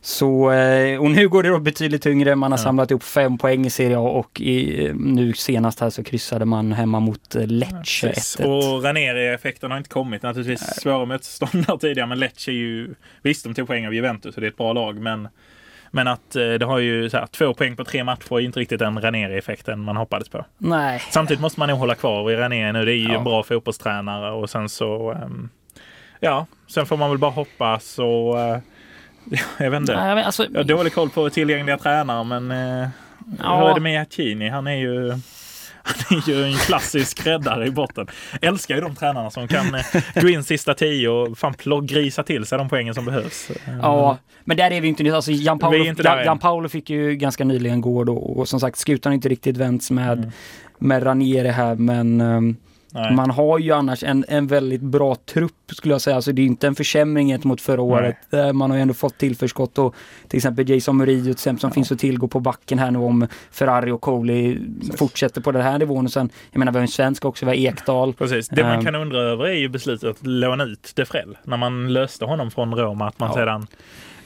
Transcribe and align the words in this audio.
så, 0.07 0.51
eh, 0.51 0.99
och 1.01 1.11
nu 1.11 1.29
går 1.29 1.43
det 1.43 1.49
då 1.49 1.59
betydligt 1.59 2.01
tyngre. 2.01 2.35
Man 2.35 2.51
har 2.51 2.59
Ja. 2.59 2.63
samlat 2.63 2.91
upp 2.91 3.03
fem 3.03 3.37
poäng 3.37 3.65
i 3.65 3.69
Serie 3.69 3.97
A 3.97 4.01
och 4.01 4.41
i, 4.41 4.91
nu 4.95 5.33
senast 5.33 5.79
här 5.79 5.89
så 5.89 6.03
kryssade 6.03 6.45
man 6.45 6.71
hemma 6.71 6.99
mot 6.99 7.35
eh, 7.35 7.47
Lecce 7.47 8.07
Precis. 8.07 8.37
1-1. 8.39 8.45
Och 8.77 8.83
Ranieri-effekten 8.83 9.71
har 9.71 9.77
inte 9.77 9.89
kommit. 9.89 10.23
Naturligtvis 10.23 10.81
svåra 10.81 11.05
motståndare 11.05 11.79
tidigare, 11.79 12.07
men 12.07 12.19
Lecce 12.19 12.51
är 12.51 12.53
ju... 12.55 12.95
Visst, 13.21 13.43
de 13.43 13.53
tog 13.53 13.67
poäng 13.67 13.87
av 13.87 13.93
Juventus 13.93 14.35
och 14.35 14.41
det 14.41 14.47
är 14.47 14.51
ett 14.51 14.57
bra 14.57 14.73
lag, 14.73 14.99
men 14.99 15.27
men 15.91 16.07
att 16.07 16.35
eh, 16.35 16.49
det 16.53 16.65
har 16.65 16.79
ju 16.79 17.09
så 17.09 17.17
här, 17.17 17.25
två 17.27 17.53
poäng 17.53 17.75
på 17.75 17.83
tre 17.83 18.03
matcher 18.03 18.33
är 18.35 18.39
inte 18.39 18.59
riktigt 18.59 18.79
den 18.79 19.01
Ranieri-effekten 19.01 19.79
man 19.79 19.97
hoppades 19.97 20.29
på. 20.29 20.45
Nej. 20.57 21.01
Samtidigt 21.11 21.41
måste 21.41 21.59
man 21.59 21.69
nog 21.69 21.77
hålla 21.79 21.95
kvar 21.95 22.31
i 22.31 22.35
Ranieri 22.35 22.73
nu. 22.73 22.85
Det 22.85 22.91
är 22.93 22.95
ju 22.95 23.07
Ja. 23.11 23.17
en 23.17 23.23
bra 23.23 23.43
fotbollstränare 23.43 24.31
och 24.31 24.49
sen 24.49 24.69
så... 24.69 25.11
ehm, 25.11 25.49
ja, 26.19 26.45
sen 26.67 26.85
får 26.85 26.97
man 26.97 27.09
väl 27.09 27.19
bara 27.19 27.31
hoppas 27.31 27.99
och... 27.99 28.35
jag 29.57 29.71
vet 29.71 29.79
inte. 29.79 29.95
Nej, 29.95 30.15
men 30.15 30.23
alltså, 30.25 30.45
Jag 30.53 30.59
har 30.59 30.63
dålig 30.63 30.93
koll 30.93 31.09
på 31.09 31.29
tillgängliga 31.29 31.77
tränare 31.77 32.23
men 32.23 32.51
eh, 32.51 32.87
Ja. 33.43 33.59
hur 33.59 33.69
är 33.69 33.73
det 33.75 33.81
med 33.81 33.93
Iacchini? 33.93 34.49
Han 34.49 34.67
är 34.67 34.75
ju 34.75 35.09
han 35.83 36.17
är 36.17 36.29
ju 36.29 36.43
en 36.43 36.53
klassisk 36.53 37.27
räddare 37.27 37.67
i 37.67 37.71
botten. 37.71 38.07
Älskar 38.41 38.75
ju 38.75 38.81
de 38.81 38.95
tränarna 38.95 39.29
som 39.31 39.47
kan 39.47 39.75
eh, 39.75 39.81
gå 40.21 40.29
in 40.29 40.43
sista 40.43 40.73
tio 40.73 41.09
och 41.09 41.37
fan 41.37 41.53
grisa 41.83 42.23
till 42.23 42.45
sig 42.45 42.57
de 42.57 42.69
poängen 42.69 42.93
som 42.93 43.05
behövs. 43.05 43.49
Eh, 43.49 43.55
Ja, 43.81 44.17
men 44.43 44.57
där 44.57 44.71
är 44.71 44.81
vi 44.81 44.87
inte 44.87 45.03
nu. 45.03 45.11
Alltså 45.15 45.31
Jan 45.31 45.59
Paolo, 45.59 45.85
Jan. 45.85 45.95
Jan 46.25 46.39
Paolo 46.39 46.69
fick 46.69 46.89
ju 46.89 47.15
ganska 47.15 47.43
nyligen 47.43 47.81
gå 47.81 48.03
då 48.03 48.17
och 48.17 48.47
som 48.49 48.59
sagt 48.59 48.77
skutan 48.77 49.09
har 49.09 49.15
inte 49.15 49.29
riktigt 49.29 49.57
vänts 49.57 49.91
med, 49.91 50.17
Mm. 50.17 50.31
med 50.79 51.05
Ranieri 51.05 51.49
här 51.49 51.75
men 51.75 52.21
ehm, 52.21 52.55
nej. 52.91 53.15
man 53.15 53.29
har 53.29 53.59
ju 53.59 53.71
annars 53.71 54.03
en, 54.03 54.25
en 54.27 54.47
väldigt 54.47 54.81
bra 54.81 55.15
trupp 55.15 55.53
skulle 55.71 55.93
jag 55.93 56.01
säga. 56.01 56.15
Alltså 56.15 56.31
det 56.31 56.41
är 56.41 56.45
inte 56.45 56.67
en 56.67 56.75
försämring 56.75 57.27
gentemot 57.27 57.61
förra 57.61 57.81
året. 57.81 58.33
Eh, 58.33 58.53
Man 58.53 58.69
har 58.69 58.77
ju 58.77 58.81
ändå 58.81 58.93
fått 58.93 59.17
tillförskott 59.17 59.77
och 59.77 59.95
till 60.27 60.37
exempel 60.37 60.69
Jason 60.69 60.97
Murillo 60.97 61.23
till 61.23 61.31
exempel, 61.31 61.61
som 61.61 61.71
finns 61.71 61.91
att 61.91 61.99
tillgå 61.99 62.27
på 62.27 62.39
backen 62.39 62.79
här 62.79 62.91
nu 62.91 62.99
om 62.99 63.27
Ferrari 63.51 63.91
och 63.91 64.01
Coley 64.01 64.57
fortsätter 64.97 65.41
på 65.41 65.51
den 65.51 65.61
här 65.61 65.77
nivån. 65.79 66.05
Och 66.05 66.11
sen, 66.11 66.29
jag 66.51 66.59
menar 66.59 66.71
vi 66.71 66.77
har 66.77 66.81
en 66.81 66.87
svensk 66.87 67.25
också, 67.25 67.45
vi 67.45 67.51
har 67.51 67.71
Ekdal. 67.71 68.13
Precis. 68.13 68.47
Det 68.49 68.63
man 68.63 68.71
Ehm. 68.71 68.85
kan 68.85 68.95
undra 68.95 69.19
över 69.21 69.45
är 69.45 69.53
ju 69.53 69.69
beslutet 69.69 70.09
att 70.09 70.27
låna 70.27 70.63
ut 70.63 70.91
Defrell. 70.95 71.37
När 71.43 71.57
man 71.57 71.93
löste 71.93 72.25
honom 72.25 72.51
från 72.51 72.75
Roma. 72.75 73.07
Att 73.07 73.19
man 73.19 73.29
Ja. 73.29 73.35
sedan 73.35 73.67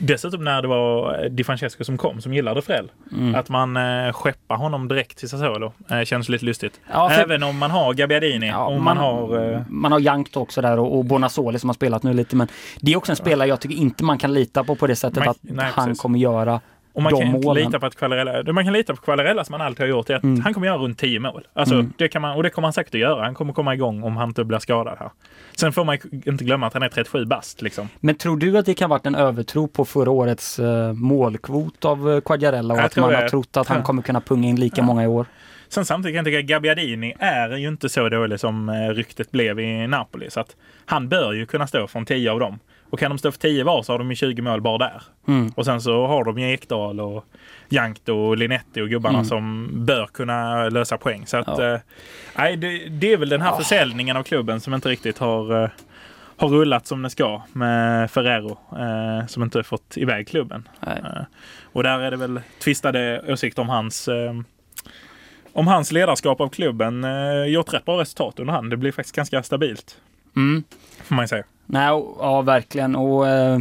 Dessutom 0.03 0.43
när 0.43 0.61
det 0.61 0.67
var 0.67 1.29
Di 1.29 1.43
Francesco 1.43 1.83
som 1.83 1.97
kom, 1.97 2.21
som 2.21 2.33
gillade 2.33 2.61
Frell. 2.61 2.91
Mm. 3.11 3.35
Att 3.35 3.49
man 3.49 3.77
eh, 3.77 4.13
skeppar 4.13 4.55
honom 4.55 4.87
direkt 4.87 5.17
till 5.17 5.29
Sassuolo. 5.29 5.73
Eh, 5.91 6.01
känns 6.03 6.29
lite 6.29 6.45
lustigt. 6.45 6.79
Ja, 6.91 7.09
för- 7.09 7.21
Även 7.21 7.43
om 7.43 7.57
man 7.57 7.71
har 7.71 7.93
Gabbiadini. 7.93 8.47
Ja, 8.47 8.65
om 8.65 8.83
man, 8.83 8.97
har... 8.97 9.51
Eh, 9.53 9.61
man 9.69 9.91
har 9.91 9.99
Jankt 9.99 10.37
också 10.37 10.61
där 10.61 10.79
och, 10.79 10.97
och 10.97 11.05
Bonazzoli 11.05 11.59
som 11.59 11.69
har 11.69 11.73
spelat 11.73 12.03
nu 12.03 12.13
lite 12.13 12.35
men 12.35 12.47
det 12.81 12.93
är 12.93 12.97
också 12.97 13.11
en 13.11 13.15
spelare 13.15 13.47
jag 13.49 13.59
tycker 13.59 13.75
inte 13.75 14.03
man 14.03 14.17
kan 14.17 14.33
lita 14.33 14.63
på 14.63 14.75
på 14.75 14.87
det 14.87 14.95
sättet 14.95 15.19
Man- 15.19 15.29
att 15.29 15.37
nej, 15.41 15.65
han 15.73 15.87
precis. 15.87 16.01
kommer 16.01 16.19
göra 16.19 16.59
och 16.93 17.03
man 17.03 17.11
kan 17.17 17.35
inte 17.35 17.53
lita 17.53 17.79
på 17.79 17.85
att 17.85 17.95
Quagliarella, 17.95 18.53
man 18.53 18.63
kan 18.63 18.73
lita 18.73 18.95
på 18.95 19.01
Quagliarella 19.01 19.43
som 19.43 19.53
han 19.53 19.61
alltid 19.61 19.79
har 19.83 19.87
gjort 19.87 20.09
är 20.09 20.15
att 20.15 20.23
Mm. 20.23 20.41
han 20.41 20.53
kommer 20.53 20.67
göra 20.67 20.77
runt 20.77 20.97
10 20.97 21.19
mål. 21.19 21.47
Alltså, 21.53 21.75
Mm. 21.75 21.93
det 21.97 22.07
kan 22.07 22.21
man, 22.21 22.35
och 22.37 22.43
det 22.43 22.49
kommer 22.49 22.65
han 22.65 22.73
säkert 22.73 22.95
att 22.95 22.99
göra. 23.01 23.23
Han 23.23 23.33
kommer 23.35 23.53
komma 23.53 23.73
igång 23.73 24.03
om 24.03 24.17
han 24.17 24.27
inte 24.27 24.43
blir 24.43 24.59
skadad 24.59 24.97
här. 24.99 25.09
Sen 25.55 25.71
får 25.73 25.83
man 25.85 25.97
inte 26.25 26.43
glömma 26.43 26.67
att 26.67 26.73
han 26.73 26.83
är 26.83 26.89
37 26.89 27.25
bast. 27.25 27.61
Liksom. 27.61 27.89
Men 27.99 28.15
tror 28.15 28.37
du 28.37 28.57
att 28.57 28.65
det 28.65 28.73
kan 28.73 28.89
varit 28.89 29.05
en 29.05 29.15
övertro 29.15 29.67
på 29.67 29.85
förra 29.85 30.11
årets 30.11 30.59
eh, 30.59 30.93
målkvot 30.93 31.85
av 31.85 32.11
eh, 32.11 32.21
Quagliarella 32.21 32.73
och 32.73 32.79
Jag 32.79 32.85
att 32.85 32.95
man 32.95 33.13
har 33.15 33.27
trott 33.29 33.57
att 33.57 33.67
han 33.67 33.77
Ja. 33.77 33.83
kommer 33.83 34.01
kunna 34.01 34.21
punga 34.21 34.47
in 34.47 34.55
lika 34.55 34.81
många 34.83 35.03
i 35.03 35.07
år? 35.07 35.25
Sen 35.69 35.85
samtidigt 35.85 36.13
kan 36.17 36.17
jag 36.17 36.25
tycka 36.25 36.39
att 36.39 36.45
Gabbiadini 36.45 37.13
är 37.19 37.57
ju 37.57 37.67
inte 37.67 37.89
så 37.89 38.09
dålig 38.09 38.39
som 38.39 38.69
eh, 38.69 38.73
ryktet 38.89 39.31
blev 39.31 39.59
i 39.59 39.87
Napoli. 39.87 40.29
Så 40.29 40.39
att 40.39 40.55
han 40.85 41.09
bör 41.09 41.33
ju 41.33 41.45
kunna 41.45 41.67
stå 41.67 41.87
från 41.87 42.05
10 42.05 42.31
av 42.31 42.39
dem. 42.39 42.59
Och 42.91 42.99
kan 42.99 43.11
de 43.11 43.17
stå 43.17 43.31
för 43.31 43.39
10 43.39 43.63
var 43.63 43.83
så 43.83 43.93
har 43.93 43.97
de 43.99 44.09
ju 44.09 44.15
20 44.15 44.41
mål 44.41 44.61
bara 44.61 44.77
där. 44.77 45.01
Mm. 45.27 45.51
Och 45.55 45.65
sen 45.65 45.81
så 45.81 46.07
har 46.07 46.23
de 46.23 46.39
ju 46.39 46.51
Ekdal 46.53 46.99
och 46.99 47.25
Jankto 47.69 48.13
och 48.15 48.37
Linetti 48.37 48.81
och 48.81 48.89
gubbarna 48.89 49.17
Mm. 49.17 49.25
som 49.25 49.69
bör 49.85 50.05
kunna 50.05 50.69
lösa 50.69 50.97
poäng. 50.97 51.25
Så 51.27 51.37
att, 51.37 51.47
Ja. 51.47 51.73
eh, 51.73 51.79
nej, 52.37 52.57
det, 52.57 52.87
det 52.89 53.13
är 53.13 53.17
väl 53.17 53.29
den 53.29 53.41
här 53.41 53.49
Ja. 53.51 53.57
försäljningen 53.57 54.17
av 54.17 54.23
klubben 54.23 54.59
som 54.61 54.73
inte 54.73 54.89
riktigt 54.89 55.17
har, 55.17 55.63
eh, 55.63 55.69
har 56.37 56.47
rullat 56.49 56.87
som 56.87 57.01
det 57.01 57.09
ska 57.09 57.41
med 57.53 58.11
Ferrero 58.11 58.57
eh, 58.79 59.27
som 59.27 59.43
inte 59.43 59.63
fått 59.63 59.97
iväg 59.97 60.27
klubben. 60.27 60.67
Eh, 60.87 61.21
och 61.63 61.83
där 61.83 61.99
är 61.99 62.11
det 62.11 62.17
väl 62.17 62.41
tvistade 62.63 63.21
åsikter 63.33 63.61
om 63.61 63.69
hans 63.69 64.07
eh, 64.07 64.33
om 65.53 65.67
hans 65.67 65.91
ledarskap 65.91 66.41
av 66.41 66.49
klubben 66.49 67.03
eh, 67.03 67.43
gjort 67.45 67.73
rätt 67.73 67.85
bra 67.85 68.01
resultat 68.01 68.39
under 68.39 68.53
han. 68.53 68.69
Det 68.69 68.77
blir 68.77 68.91
faktiskt 68.91 69.15
ganska 69.15 69.43
stabilt. 69.43 69.97
Mm. 70.35 70.63
Får 71.03 71.15
man 71.15 71.23
ju 71.23 71.27
säga. 71.27 71.43
Nej, 71.71 71.89
ja 72.19 72.41
verkligen. 72.41 72.95
Och, 72.95 73.27
eh, 73.27 73.59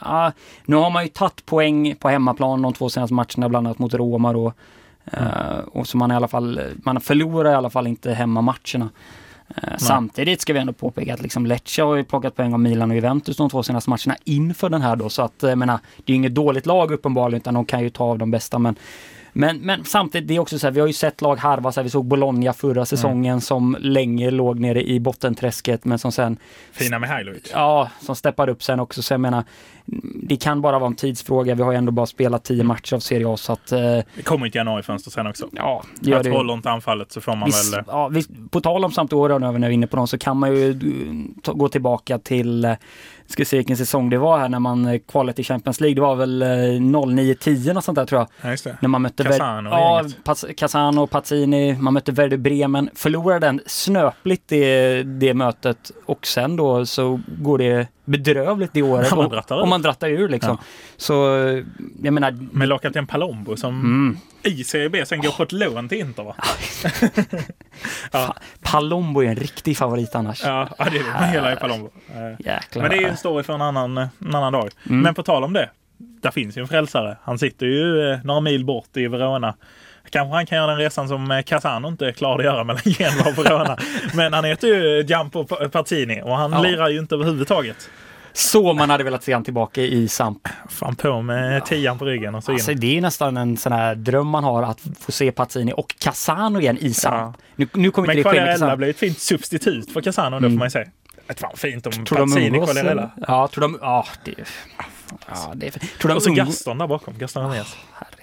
ja, 0.00 0.32
nu 0.64 0.76
har 0.76 0.90
man 0.90 1.02
ju 1.02 1.08
tagit 1.08 1.46
poäng 1.46 1.94
på 1.98 2.08
hemmaplan 2.08 2.62
de 2.62 2.72
två 2.72 2.88
senaste 2.88 3.14
matcherna, 3.14 3.48
bland 3.48 3.66
annat 3.66 3.78
mot 3.78 3.94
Roma 3.94 4.32
då. 4.32 4.52
Eh, 5.04 5.58
och 5.72 5.88
så 5.88 5.96
man 5.96 6.10
i 6.10 6.14
alla 6.14 6.28
fall, 6.28 6.60
man 6.84 7.00
förlorar 7.00 7.52
i 7.52 7.54
alla 7.54 7.70
fall 7.70 7.86
inte 7.86 8.12
hemmamatcherna. 8.12 8.88
Uh, 9.50 9.76
samtidigt 9.78 10.40
ska 10.40 10.52
vi 10.52 10.58
ändå 10.58 10.72
påpeka 10.72 11.14
att 11.14 11.22
liksom 11.22 11.46
Lecce 11.46 11.82
har 11.82 11.96
ju 11.96 12.04
plockat 12.04 12.36
poäng 12.36 12.52
av 12.52 12.60
Milan 12.60 12.90
och 12.90 12.96
Juventus 12.96 13.36
de 13.36 13.50
två 13.50 13.62
senaste 13.62 13.90
matcherna 13.90 14.16
inför 14.24 14.68
den 14.68 14.82
här 14.82 14.96
då. 14.96 15.08
Så 15.08 15.22
att 15.22 15.34
jag 15.40 15.58
menar, 15.58 15.78
det 16.04 16.12
är 16.12 16.16
inget 16.16 16.34
dåligt 16.34 16.66
lag 16.66 16.92
uppenbarligen 16.92 17.40
utan 17.40 17.54
de 17.54 17.64
kan 17.64 17.82
ju 17.82 17.90
ta 17.90 18.04
av 18.04 18.18
de 18.18 18.30
bästa. 18.30 18.58
Men 18.58 18.76
Men, 19.32 19.58
men 19.58 19.84
samtidigt, 19.84 20.28
det 20.28 20.34
är 20.36 20.38
också 20.38 20.58
så 20.58 20.66
här, 20.66 20.72
vi 20.72 20.80
har 20.80 20.86
ju 20.86 20.92
sett 20.92 21.20
lag 21.20 21.36
harva, 21.36 21.72
så 21.72 21.80
här, 21.80 21.84
vi 21.84 21.90
såg 21.90 22.04
Bologna 22.06 22.52
förra 22.52 22.84
säsongen 22.86 23.40
som 23.40 23.76
länge 23.80 24.30
låg 24.30 24.58
nere 24.60 24.82
i 24.88 25.00
bottenträsket 25.00 25.84
men 25.84 25.98
som 25.98 26.12
sen 26.12 26.36
Fina 26.72 26.98
Mihailovic. 26.98 27.50
Ja, 27.52 27.90
som 28.00 28.16
steppar 28.16 28.48
upp 28.48 28.62
sen 28.62 28.80
också. 28.80 29.02
Så 29.02 29.12
jag 29.12 29.20
menar, 29.20 29.44
det 30.22 30.36
kan 30.36 30.60
bara 30.60 30.78
vara 30.78 30.86
en 30.86 30.96
tidsfråga. 30.96 31.54
Vi 31.54 31.62
har 31.62 31.72
ju 31.72 31.78
ändå 31.78 31.92
bara 31.92 32.06
spelat 32.06 32.44
tio 32.44 32.64
matcher 32.64 32.94
av 32.94 33.00
Serie 33.00 33.28
A 33.28 33.36
så 33.36 33.52
att... 33.52 33.72
Eh, 33.72 33.78
Det 34.16 34.22
kommer 34.24 34.46
ett 34.46 34.54
januarifönster 34.54 35.10
sen 35.10 35.26
också. 35.26 35.48
ja, 35.52 35.82
det 36.00 36.10
gör 36.10 36.18
Att 36.18 36.24
det. 36.24 36.30
håller 36.30 36.54
inte 36.54 36.70
anfallet 36.70 37.12
så 37.12 37.20
får 37.20 37.36
man 37.36 37.46
Visst, 37.46 37.74
väl... 37.74 37.84
ja, 37.86 38.08
visst, 38.08 38.30
på 38.50 38.60
tal 38.60 38.84
om 38.84 38.92
Sampdoria 38.92 39.38
nu 39.38 39.46
när 39.46 39.58
vi 39.58 39.64
är 39.64 39.70
inne 39.70 39.86
på 39.86 39.96
dem 39.96 40.06
så 40.06 40.18
kan 40.18 40.36
man 40.36 40.52
ju 40.56 40.70
eh, 40.70 41.52
gå 41.54 41.68
tillbaka 41.68 42.18
till 42.18 42.64
eh, 42.64 42.72
ska 43.32 43.44
se 43.44 43.56
vilken 43.56 43.76
säsong 43.76 44.10
det 44.10 44.18
var 44.18 44.38
här 44.38 44.48
när 44.48 44.58
man 44.58 44.86
eh, 44.86 45.00
kvalade 45.08 45.32
till 45.36 45.44
Champions 45.44 45.80
League. 45.80 45.94
Det 45.94 46.00
var 46.00 46.14
väl 46.16 46.42
eh, 46.42 46.46
09-10 46.46 47.76
och 47.76 47.84
sånt 47.84 47.96
där 47.96 48.06
tror 48.06 48.26
jag. 48.42 48.52
Ja. 48.64 48.72
När 48.80 48.88
man 48.88 49.02
mötte 49.02 49.22
Ver- 49.22 49.30
Casano 49.30 49.70
och 49.70 49.76
ja, 49.76 49.96
gänget. 50.02 50.24
Paz- 50.24 50.44
Casano, 50.56 51.06
Pazzini, 51.06 51.76
man 51.80 51.94
mötte 51.94 52.12
Werder 52.12 52.36
Bremen. 52.36 52.90
Förlorade 52.94 53.46
den 53.46 53.60
snöpligt 53.66 54.42
det, 54.48 55.02
det 55.02 55.34
mötet 55.34 55.90
och 56.06 56.26
sen 56.26 56.56
då 56.56 56.86
så 56.86 57.20
går 57.42 57.58
det 57.58 57.88
bedrövligt 58.10 58.72
det 58.74 58.82
året. 58.82 59.06
Ja, 59.10 59.16
man 59.16 59.42
om- 59.50 59.62
om 59.62 59.68
man 59.68 59.82
drattar 59.82 60.08
ur 60.08 60.28
liksom. 60.28 60.50
Ja. 60.60 60.64
Så 60.96 61.44
eh, 61.46 61.64
jag 62.02 62.14
menar, 62.14 62.30
Med 62.52 62.68
Locatelli 62.68 63.06
Palombo 63.06 63.56
som 63.56 63.80
mm, 63.80 64.16
i 64.42 64.64
Serie 64.64 64.88
B 64.88 65.06
sen 65.06 65.20
går 65.20 65.30
på 65.30 65.42
ett 65.42 65.52
lån 65.52 65.88
till 65.88 65.98
Inter 65.98 66.22
va? 66.22 66.34
fa- 68.12 68.34
Palombo 68.62 69.20
är 69.22 69.26
en 69.28 69.36
riktig 69.36 69.76
favorit 69.76 70.14
annars. 70.14 70.42
Ja, 70.44 70.68
ja 70.78 70.84
det 70.90 70.98
är 70.98 71.04
det. 71.04 71.20
Man 71.20 71.32
gillar 71.32 71.50
ju 71.50 71.56
Palombo. 71.56 71.90
Eh, 72.14 72.46
Jäklar. 72.46 72.82
Men 72.82 72.90
det 72.90 72.96
är 72.96 73.00
ju 73.00 73.08
en 73.08 73.16
story 73.16 73.42
för 73.42 73.52
en 73.52 73.62
annan, 73.62 73.98
en 73.98 74.08
annan 74.34 74.52
dag. 74.52 74.70
Mm. 74.88 75.00
Men 75.00 75.14
på 75.14 75.22
tal 75.22 75.44
om 75.44 75.52
det. 75.52 75.70
Där 76.22 76.30
finns 76.30 76.56
ju 76.58 76.62
en 76.62 76.68
frälsare. 76.68 77.16
Han 77.22 77.38
sitter 77.38 77.66
ju 77.66 78.10
eh, 78.12 78.18
några 78.24 78.40
mil 78.40 78.64
bort 78.64 78.96
i 78.96 79.06
Verona. 79.06 79.54
Kanske 80.10 80.34
han 80.34 80.46
kan 80.46 80.58
göra 80.58 80.66
den 80.66 80.76
resan 80.78 81.08
som 81.08 81.30
eh, 81.30 81.42
Casano 81.42 81.88
inte 81.88 82.12
klarade 82.12 82.38
att 82.48 82.54
göra 82.54 82.64
mellan 82.64 82.82
Genua 82.84 83.28
och 83.28 83.38
Verona. 83.38 83.78
Men 84.14 84.32
han 84.32 84.44
heter 84.44 84.68
ju 84.68 85.02
Giampo 85.08 85.44
Pa- 85.44 85.68
Partini 85.68 86.22
och 86.24 86.36
han 86.36 86.52
Ja. 86.52 86.62
lirar 86.62 86.88
ju 86.88 86.98
inte 86.98 87.14
överhuvudtaget. 87.14 87.90
Så 88.32 88.72
man 88.72 88.90
hade 88.90 89.04
velat 89.04 89.24
se 89.24 89.32
han 89.32 89.44
tillbaka 89.44 89.80
i 89.82 90.08
Samp. 90.08 90.48
Fan 90.68 90.96
på 90.96 91.22
med 91.22 91.64
tian 91.66 91.98
på 91.98 92.04
ryggen 92.04 92.34
och 92.34 92.44
så 92.44 92.52
in. 92.52 92.54
Alltså, 92.56 92.74
det 92.74 92.98
är 92.98 93.00
nästan 93.00 93.36
en 93.36 93.56
sån 93.56 93.72
här 93.72 93.94
dröm 93.94 94.26
man 94.26 94.44
har 94.44 94.62
att 94.62 94.80
få 95.00 95.12
se 95.12 95.32
Pazzini 95.32 95.72
och 95.76 95.94
Casano 95.98 96.60
igen 96.60 96.78
i 96.80 96.94
Samp. 96.94 97.14
Ja. 97.14 97.34
Nu, 97.56 97.68
nu 97.72 97.90
kommer 97.90 98.08
Men 98.08 98.18
inte 98.18 98.28
det 98.28 98.32
ske 98.34 98.40
med 98.40 98.46
Quagliarella 98.48 98.76
blir 98.76 98.88
ett 98.90 98.98
fint 98.98 99.18
substitut 99.18 99.92
för 99.92 100.00
Casano, 100.00 100.40
det 100.40 100.50
får 100.50 100.56
man 100.58 100.66
ju 100.66 100.70
säga. 100.70 100.86
Ett 101.28 101.40
fan 101.40 101.56
fint 101.56 101.86
om 101.86 101.92
Mm. 101.92 102.04
Tror 102.04 102.18
Pazzini 102.18 102.46
umgås? 102.48 102.64
Quagliarella. 102.72 103.10
Ja, 103.28 103.48
tror 103.48 103.62
de... 103.62 103.78
Ja, 103.80 104.06
det... 104.24 104.34
Ja, 105.28 105.52
det 105.54 105.66
är, 105.66 105.70
tror, 105.70 106.08
de 106.08 106.14
Och 106.16 106.22
så 106.22 106.28
umgås, 106.30 106.46
Gaston 106.46 106.78
där 106.78 106.86
bakom, 106.86 107.14
Gaston 107.18 107.44
Andreas. 107.44 107.76
herregud. 107.94 108.19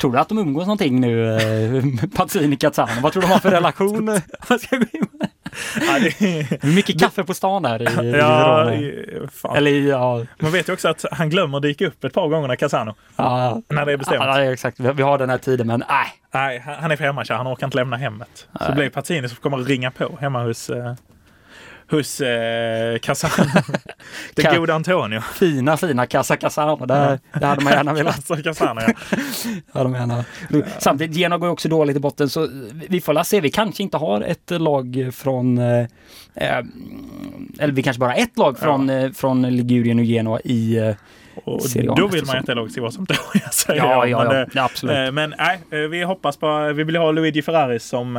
Tror 0.00 0.12
du 0.12 0.18
att 0.18 0.28
de 0.28 0.38
umgås 0.38 0.66
någonting 0.66 1.00
nu, 1.00 1.36
eh, 1.36 1.84
Pazzini 2.16 2.56
Casano? 2.56 3.00
Vad 3.00 3.12
tror 3.12 3.22
du 3.22 3.28
de 3.28 3.32
har 3.32 3.40
för 3.40 3.50
relation? 3.50 4.10
Ja, 5.80 5.98
det, 5.98 6.62
mycket 6.64 7.00
kaffe 7.00 7.24
på 7.24 7.34
stan 7.34 7.62
där 7.62 8.02
i, 8.02 8.06
i 8.06 8.10
ja, 8.18 8.72
i-. 8.72 9.18
Eller 9.56 9.70
ja, 9.70 10.24
Man 10.40 10.52
vet 10.52 10.68
ju 10.68 10.72
också 10.72 10.88
att 10.88 11.04
han 11.12 11.30
glömmer 11.30 11.60
dyka 11.60 11.86
upp 11.86 12.04
ett 12.04 12.12
par 12.12 12.28
gånger 12.28 12.48
när 12.48 12.56
Casano. 12.56 12.94
ja, 13.16 13.62
När 13.68 13.86
det 13.86 13.92
är 13.92 13.96
bestämt. 13.96 14.22
ja, 14.24 14.40
exakt. 14.42 14.80
Vi 14.80 15.02
har 15.02 15.18
den 15.18 15.30
här 15.30 15.38
tiden, 15.38 15.66
men 15.66 15.84
nej. 15.88 16.06
Nej, 16.32 16.76
han 16.80 16.90
är 16.90 16.96
för 16.96 17.04
hemmakär. 17.04 17.34
Han 17.34 17.48
orkar 17.48 17.66
inte 17.66 17.76
lämna 17.76 17.96
hemmet. 17.96 18.48
Så 18.58 18.64
Nej. 18.64 18.74
blir 18.74 18.84
det 18.84 18.90
Pazzini 18.90 19.28
som 19.28 19.36
kommer 19.36 19.58
att 19.60 19.66
ringa 19.68 19.90
på 19.90 20.18
hemma 20.20 20.42
hos, 20.42 20.70
eh, 20.70 20.94
hos 21.90 22.20
eh, 22.20 22.98
Casano. 22.98 23.50
Den 24.34 24.44
Ka- 24.46 24.56
gode 24.58 24.74
Antonio. 24.74 25.20
Fina, 25.20 25.76
fina 25.76 26.06
Casa 26.06 26.36
Casano. 26.36 26.86
Det, 26.86 27.18
det 27.40 27.46
hade 27.46 27.64
man 27.64 27.72
gärna 27.72 27.92
velat. 27.94 28.14
Alltså 28.30 28.36
Casano, 28.36 28.80
ja. 28.80 28.92
Ja, 29.72 29.82
de 29.82 29.94
gärna. 29.94 30.24
Samtidigt, 30.78 31.16
Genoa 31.16 31.38
går 31.38 31.48
också 31.48 31.68
dåligt 31.68 31.96
i 31.96 32.00
botten 32.00 32.28
så 32.28 32.48
vi 32.88 33.00
får 33.00 33.22
se. 33.22 33.40
Vi 33.40 33.50
kanske 33.50 33.82
inte 33.82 33.96
har 33.96 34.20
ett 34.20 34.50
lag 34.50 35.10
från 35.12 35.58
eh, 35.58 35.80
eh, 36.34 36.58
eller 37.58 37.72
vi 37.72 37.82
kanske 37.82 38.00
bara 38.00 38.14
ett 38.14 38.38
lag 38.38 38.58
från, 38.58 38.90
eh, 38.90 39.10
från 39.10 39.42
Ligurien 39.42 39.98
och 39.98 40.04
Genoa 40.04 40.40
i 40.44 40.76
eh, 40.78 40.94
Och 41.44 41.62
Serie 41.62 41.90
A 41.90 41.94
då 41.98 42.06
vill 42.06 42.26
man 42.26 42.34
ju 42.34 42.40
att 42.40 42.46
det 42.46 42.54
laget 42.54 42.72
ska 42.72 42.80
vara 42.80 42.90
som 42.92 43.04
Doria 43.04 43.48
säger 43.52 43.80
Ja, 43.82 44.06
jag. 44.06 44.08
ja, 44.08 44.24
Men, 44.28 44.36
ja, 44.36 44.42
eh, 44.42 44.48
ja, 44.54 44.64
absolut. 44.64 44.96
eh, 44.96 45.12
Men 45.12 45.34
nej, 45.38 45.88
vi 45.88 46.02
hoppas 46.02 46.36
på, 46.36 46.72
vi 46.72 46.84
vill 46.84 46.96
ha 46.96 47.10
Luigi 47.12 47.42
Ferraris 47.42 47.84
som, 47.84 48.16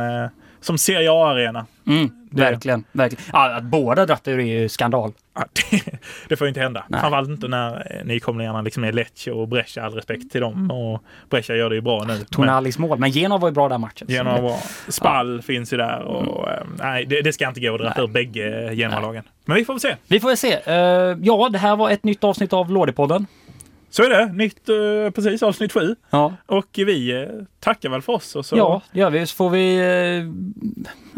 som 0.62 0.78
Serie 0.78 1.10
A-arena. 1.12 1.66
Mm, 1.86 2.10
verkligen, 2.30 2.84
verkligen. 2.92 3.24
Ja, 3.32 3.54
att 3.54 3.64
båda 3.64 4.06
drattar 4.06 4.32
ur 4.32 4.38
är 4.38 4.60
ju 4.60 4.68
skandal. 4.68 5.12
Ja, 5.34 5.44
det, 5.70 5.82
det 6.28 6.36
får 6.36 6.44
ju 6.44 6.48
inte 6.48 6.60
hända. 6.60 6.84
Nej. 6.88 7.00
Framförallt 7.00 7.28
inte 7.28 7.48
när 7.48 7.96
eh, 7.96 8.04
nykomlingarna 8.04 8.62
liksom 8.62 8.84
är 8.84 8.92
Lecce 8.92 9.32
och 9.32 9.48
Brescia. 9.48 9.84
All 9.84 9.94
respekt 9.94 10.32
till 10.32 10.40
dem. 10.40 10.70
Och 10.70 11.02
Brescia 11.30 11.56
gör 11.56 11.68
det 11.70 11.74
ju 11.74 11.80
bra 11.80 12.04
nu. 12.04 12.14
Men 12.14 12.24
Tonalis 12.24 12.78
mål, 12.78 12.98
men 12.98 13.10
Genoa 13.10 13.38
var 13.38 13.48
ju 13.48 13.54
bra 13.54 13.68
den 13.68 13.80
matchen. 13.80 14.06
Genoa 14.10 14.40
var, 14.40 14.56
Spall 14.88 15.42
finns 15.42 15.72
ju 15.72 15.76
där 15.76 16.02
och 16.02 16.50
eh, 16.50 16.62
nej, 16.78 17.06
det, 17.06 17.22
det 17.22 17.32
ska 17.32 17.48
inte 17.48 17.60
gå 17.60 17.74
att 17.74 17.80
dra 17.80 18.02
ur 18.02 18.06
bägge 18.06 18.74
Genoa-lagen. 18.74 19.24
Men 19.44 19.56
vi 19.56 19.64
får 19.64 19.72
väl 19.72 19.80
se. 19.80 19.96
Vi 20.06 20.20
får 20.20 20.28
väl 20.28 20.36
se. 20.36 20.52
Eh, 20.64 21.16
ja, 21.22 21.48
det 21.52 21.58
här 21.58 21.76
var 21.76 21.90
ett 21.90 22.04
nytt 22.04 22.24
avsnitt 22.24 22.52
av 22.52 22.70
Lådepodden. 22.70 23.26
Så 23.94 24.02
är 24.02 24.10
det. 24.10 24.32
Nytt, 24.32 24.68
eh, 24.68 25.10
precis, 25.14 25.42
avsnitt 25.42 25.72
sju. 25.72 25.94
Ja, 26.10 26.34
Och 26.46 26.66
vi 26.72 27.12
eh, 27.22 27.28
tackar 27.60 27.88
väl 27.88 28.02
för 28.02 28.12
oss. 28.12 28.36
Och 28.36 28.46
så, 28.46 28.56
ja, 28.56 28.82
det 28.92 29.00
gör 29.00 29.10
vi. 29.10 29.26
Så 29.26 29.34
får 29.34 29.50
vi... 29.50 29.76
eh, 29.76 30.32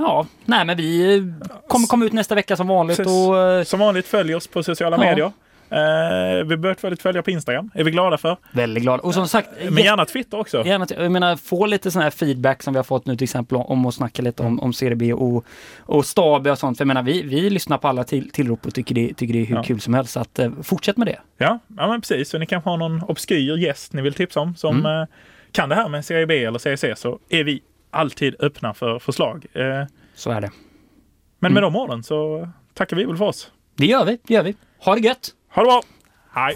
ja, 0.04 0.26
nej 0.44 0.64
men 0.64 0.76
vi 0.76 1.16
eh, 1.16 1.22
kommer 1.68 1.87
komma 1.87 2.04
ut 2.04 2.12
nästa 2.12 2.34
vecka 2.34 2.56
som 2.56 2.68
vanligt 2.68 2.96
Precis. 2.96 3.28
och... 3.28 3.38
eh, 3.38 3.62
Som 3.64 3.80
vanligt, 3.80 4.06
följ 4.06 4.34
oss 4.34 4.46
på 4.46 4.62
sociala 4.62 4.96
Ja. 4.96 5.00
medier. 5.10 5.32
Eh, 5.70 6.44
vi 6.46 6.57
börjat 6.57 6.85
väldigt 6.85 7.03
följa 7.03 7.22
på 7.22 7.31
Instagram. 7.31 7.70
är 7.74 7.85
vi 7.85 7.90
glada 7.90 8.18
för. 8.18 8.37
Väldigt 8.53 8.83
glad. 8.83 9.00
Och 9.00 9.14
som 9.14 9.29
sagt, 9.29 9.48
Men 9.70 9.85
gärna 9.85 10.05
Twitter 10.05 10.38
också. 10.40 10.66
Gärna, 10.66 10.87
jag 10.90 11.12
menar, 11.12 11.37
få 11.37 11.66
lite 11.66 11.90
sån 11.90 12.03
här 12.03 12.11
feedback 12.11 12.62
som 12.62 12.74
vi 12.74 12.79
har 12.79 12.85
fått 12.85 13.07
nu 13.07 13.16
till 13.16 13.24
exempel 13.24 13.57
om, 13.57 13.87
att 13.87 13.94
snacka 13.94 14.22
lite 14.22 14.42
om, 14.42 14.61
om 14.61 14.72
Serie 14.72 14.96
B 14.96 15.12
och, 15.12 15.44
och 15.81 16.07
Stabe 16.07 16.50
och 16.50 16.59
sånt. 16.59 16.79
För 16.79 16.83
jag 16.85 16.87
menar, 16.88 17.03
vi, 17.03 17.22
vi 17.22 17.50
lyssnar 17.50 17.79
på 17.79 17.88
alla 17.88 18.05
till, 18.05 18.31
tillrop 18.31 18.66
och 18.66 18.74
tycker 18.74 18.94
det, 18.94 19.14
tycker 19.14 19.35
det 19.35 19.40
är 19.40 19.44
hur 19.46 19.57
Ja. 19.57 19.62
kul 19.62 19.81
som 19.81 19.94
helst. 19.94 20.12
Så 20.12 20.20
att, 20.20 20.38
eh, 20.38 20.50
fortsätt 20.62 20.96
med 20.96 21.07
det. 21.07 21.18
Ja, 21.38 21.59
ja 21.77 21.88
men 21.88 22.00
precis. 22.00 22.29
Så 22.31 22.38
ni 22.38 22.46
kanske 22.46 22.70
har 22.70 22.77
någon 22.77 23.03
obskyr 23.03 23.57
gäst 23.57 23.92
ni 23.92 24.03
vill 24.03 24.14
tipsa 24.14 24.40
om 24.40 24.57
som 24.57 24.79
Mm. 24.79 25.00
eh, 25.03 25.07
kan 25.53 25.68
det 25.68 25.74
här 25.74 25.88
med 25.88 26.05
Serie 26.05 26.27
B 26.27 26.44
eller 26.44 26.59
CC 26.59 26.96
så 27.00 27.18
är 27.29 27.44
vi 27.44 27.62
alltid 27.90 28.37
öppna 28.40 28.74
för 28.74 28.98
förslag. 28.98 29.46
Eh, 29.53 29.62
Så 30.14 30.31
är 30.31 30.40
det. 30.40 30.50
men 31.38 31.53
Mm. 31.53 31.55
med 31.55 31.62
de 31.62 31.77
orden 31.77 32.03
så 32.03 32.48
tackar 32.74 32.96
vi 32.96 33.05
väl 33.05 33.16
för 33.16 33.24
oss. 33.24 33.50
Det 33.77 33.87
gör 33.87 34.05
vi, 34.05 34.18
det 34.27 34.35
gör 34.35 34.42
vi. 34.42 34.55
Ha 34.85 34.94
det 34.94 35.00
gött! 35.00 35.31
Ha 35.54 35.62
det 35.62 35.66
bra! 35.66 35.82
Hej! 36.34 36.54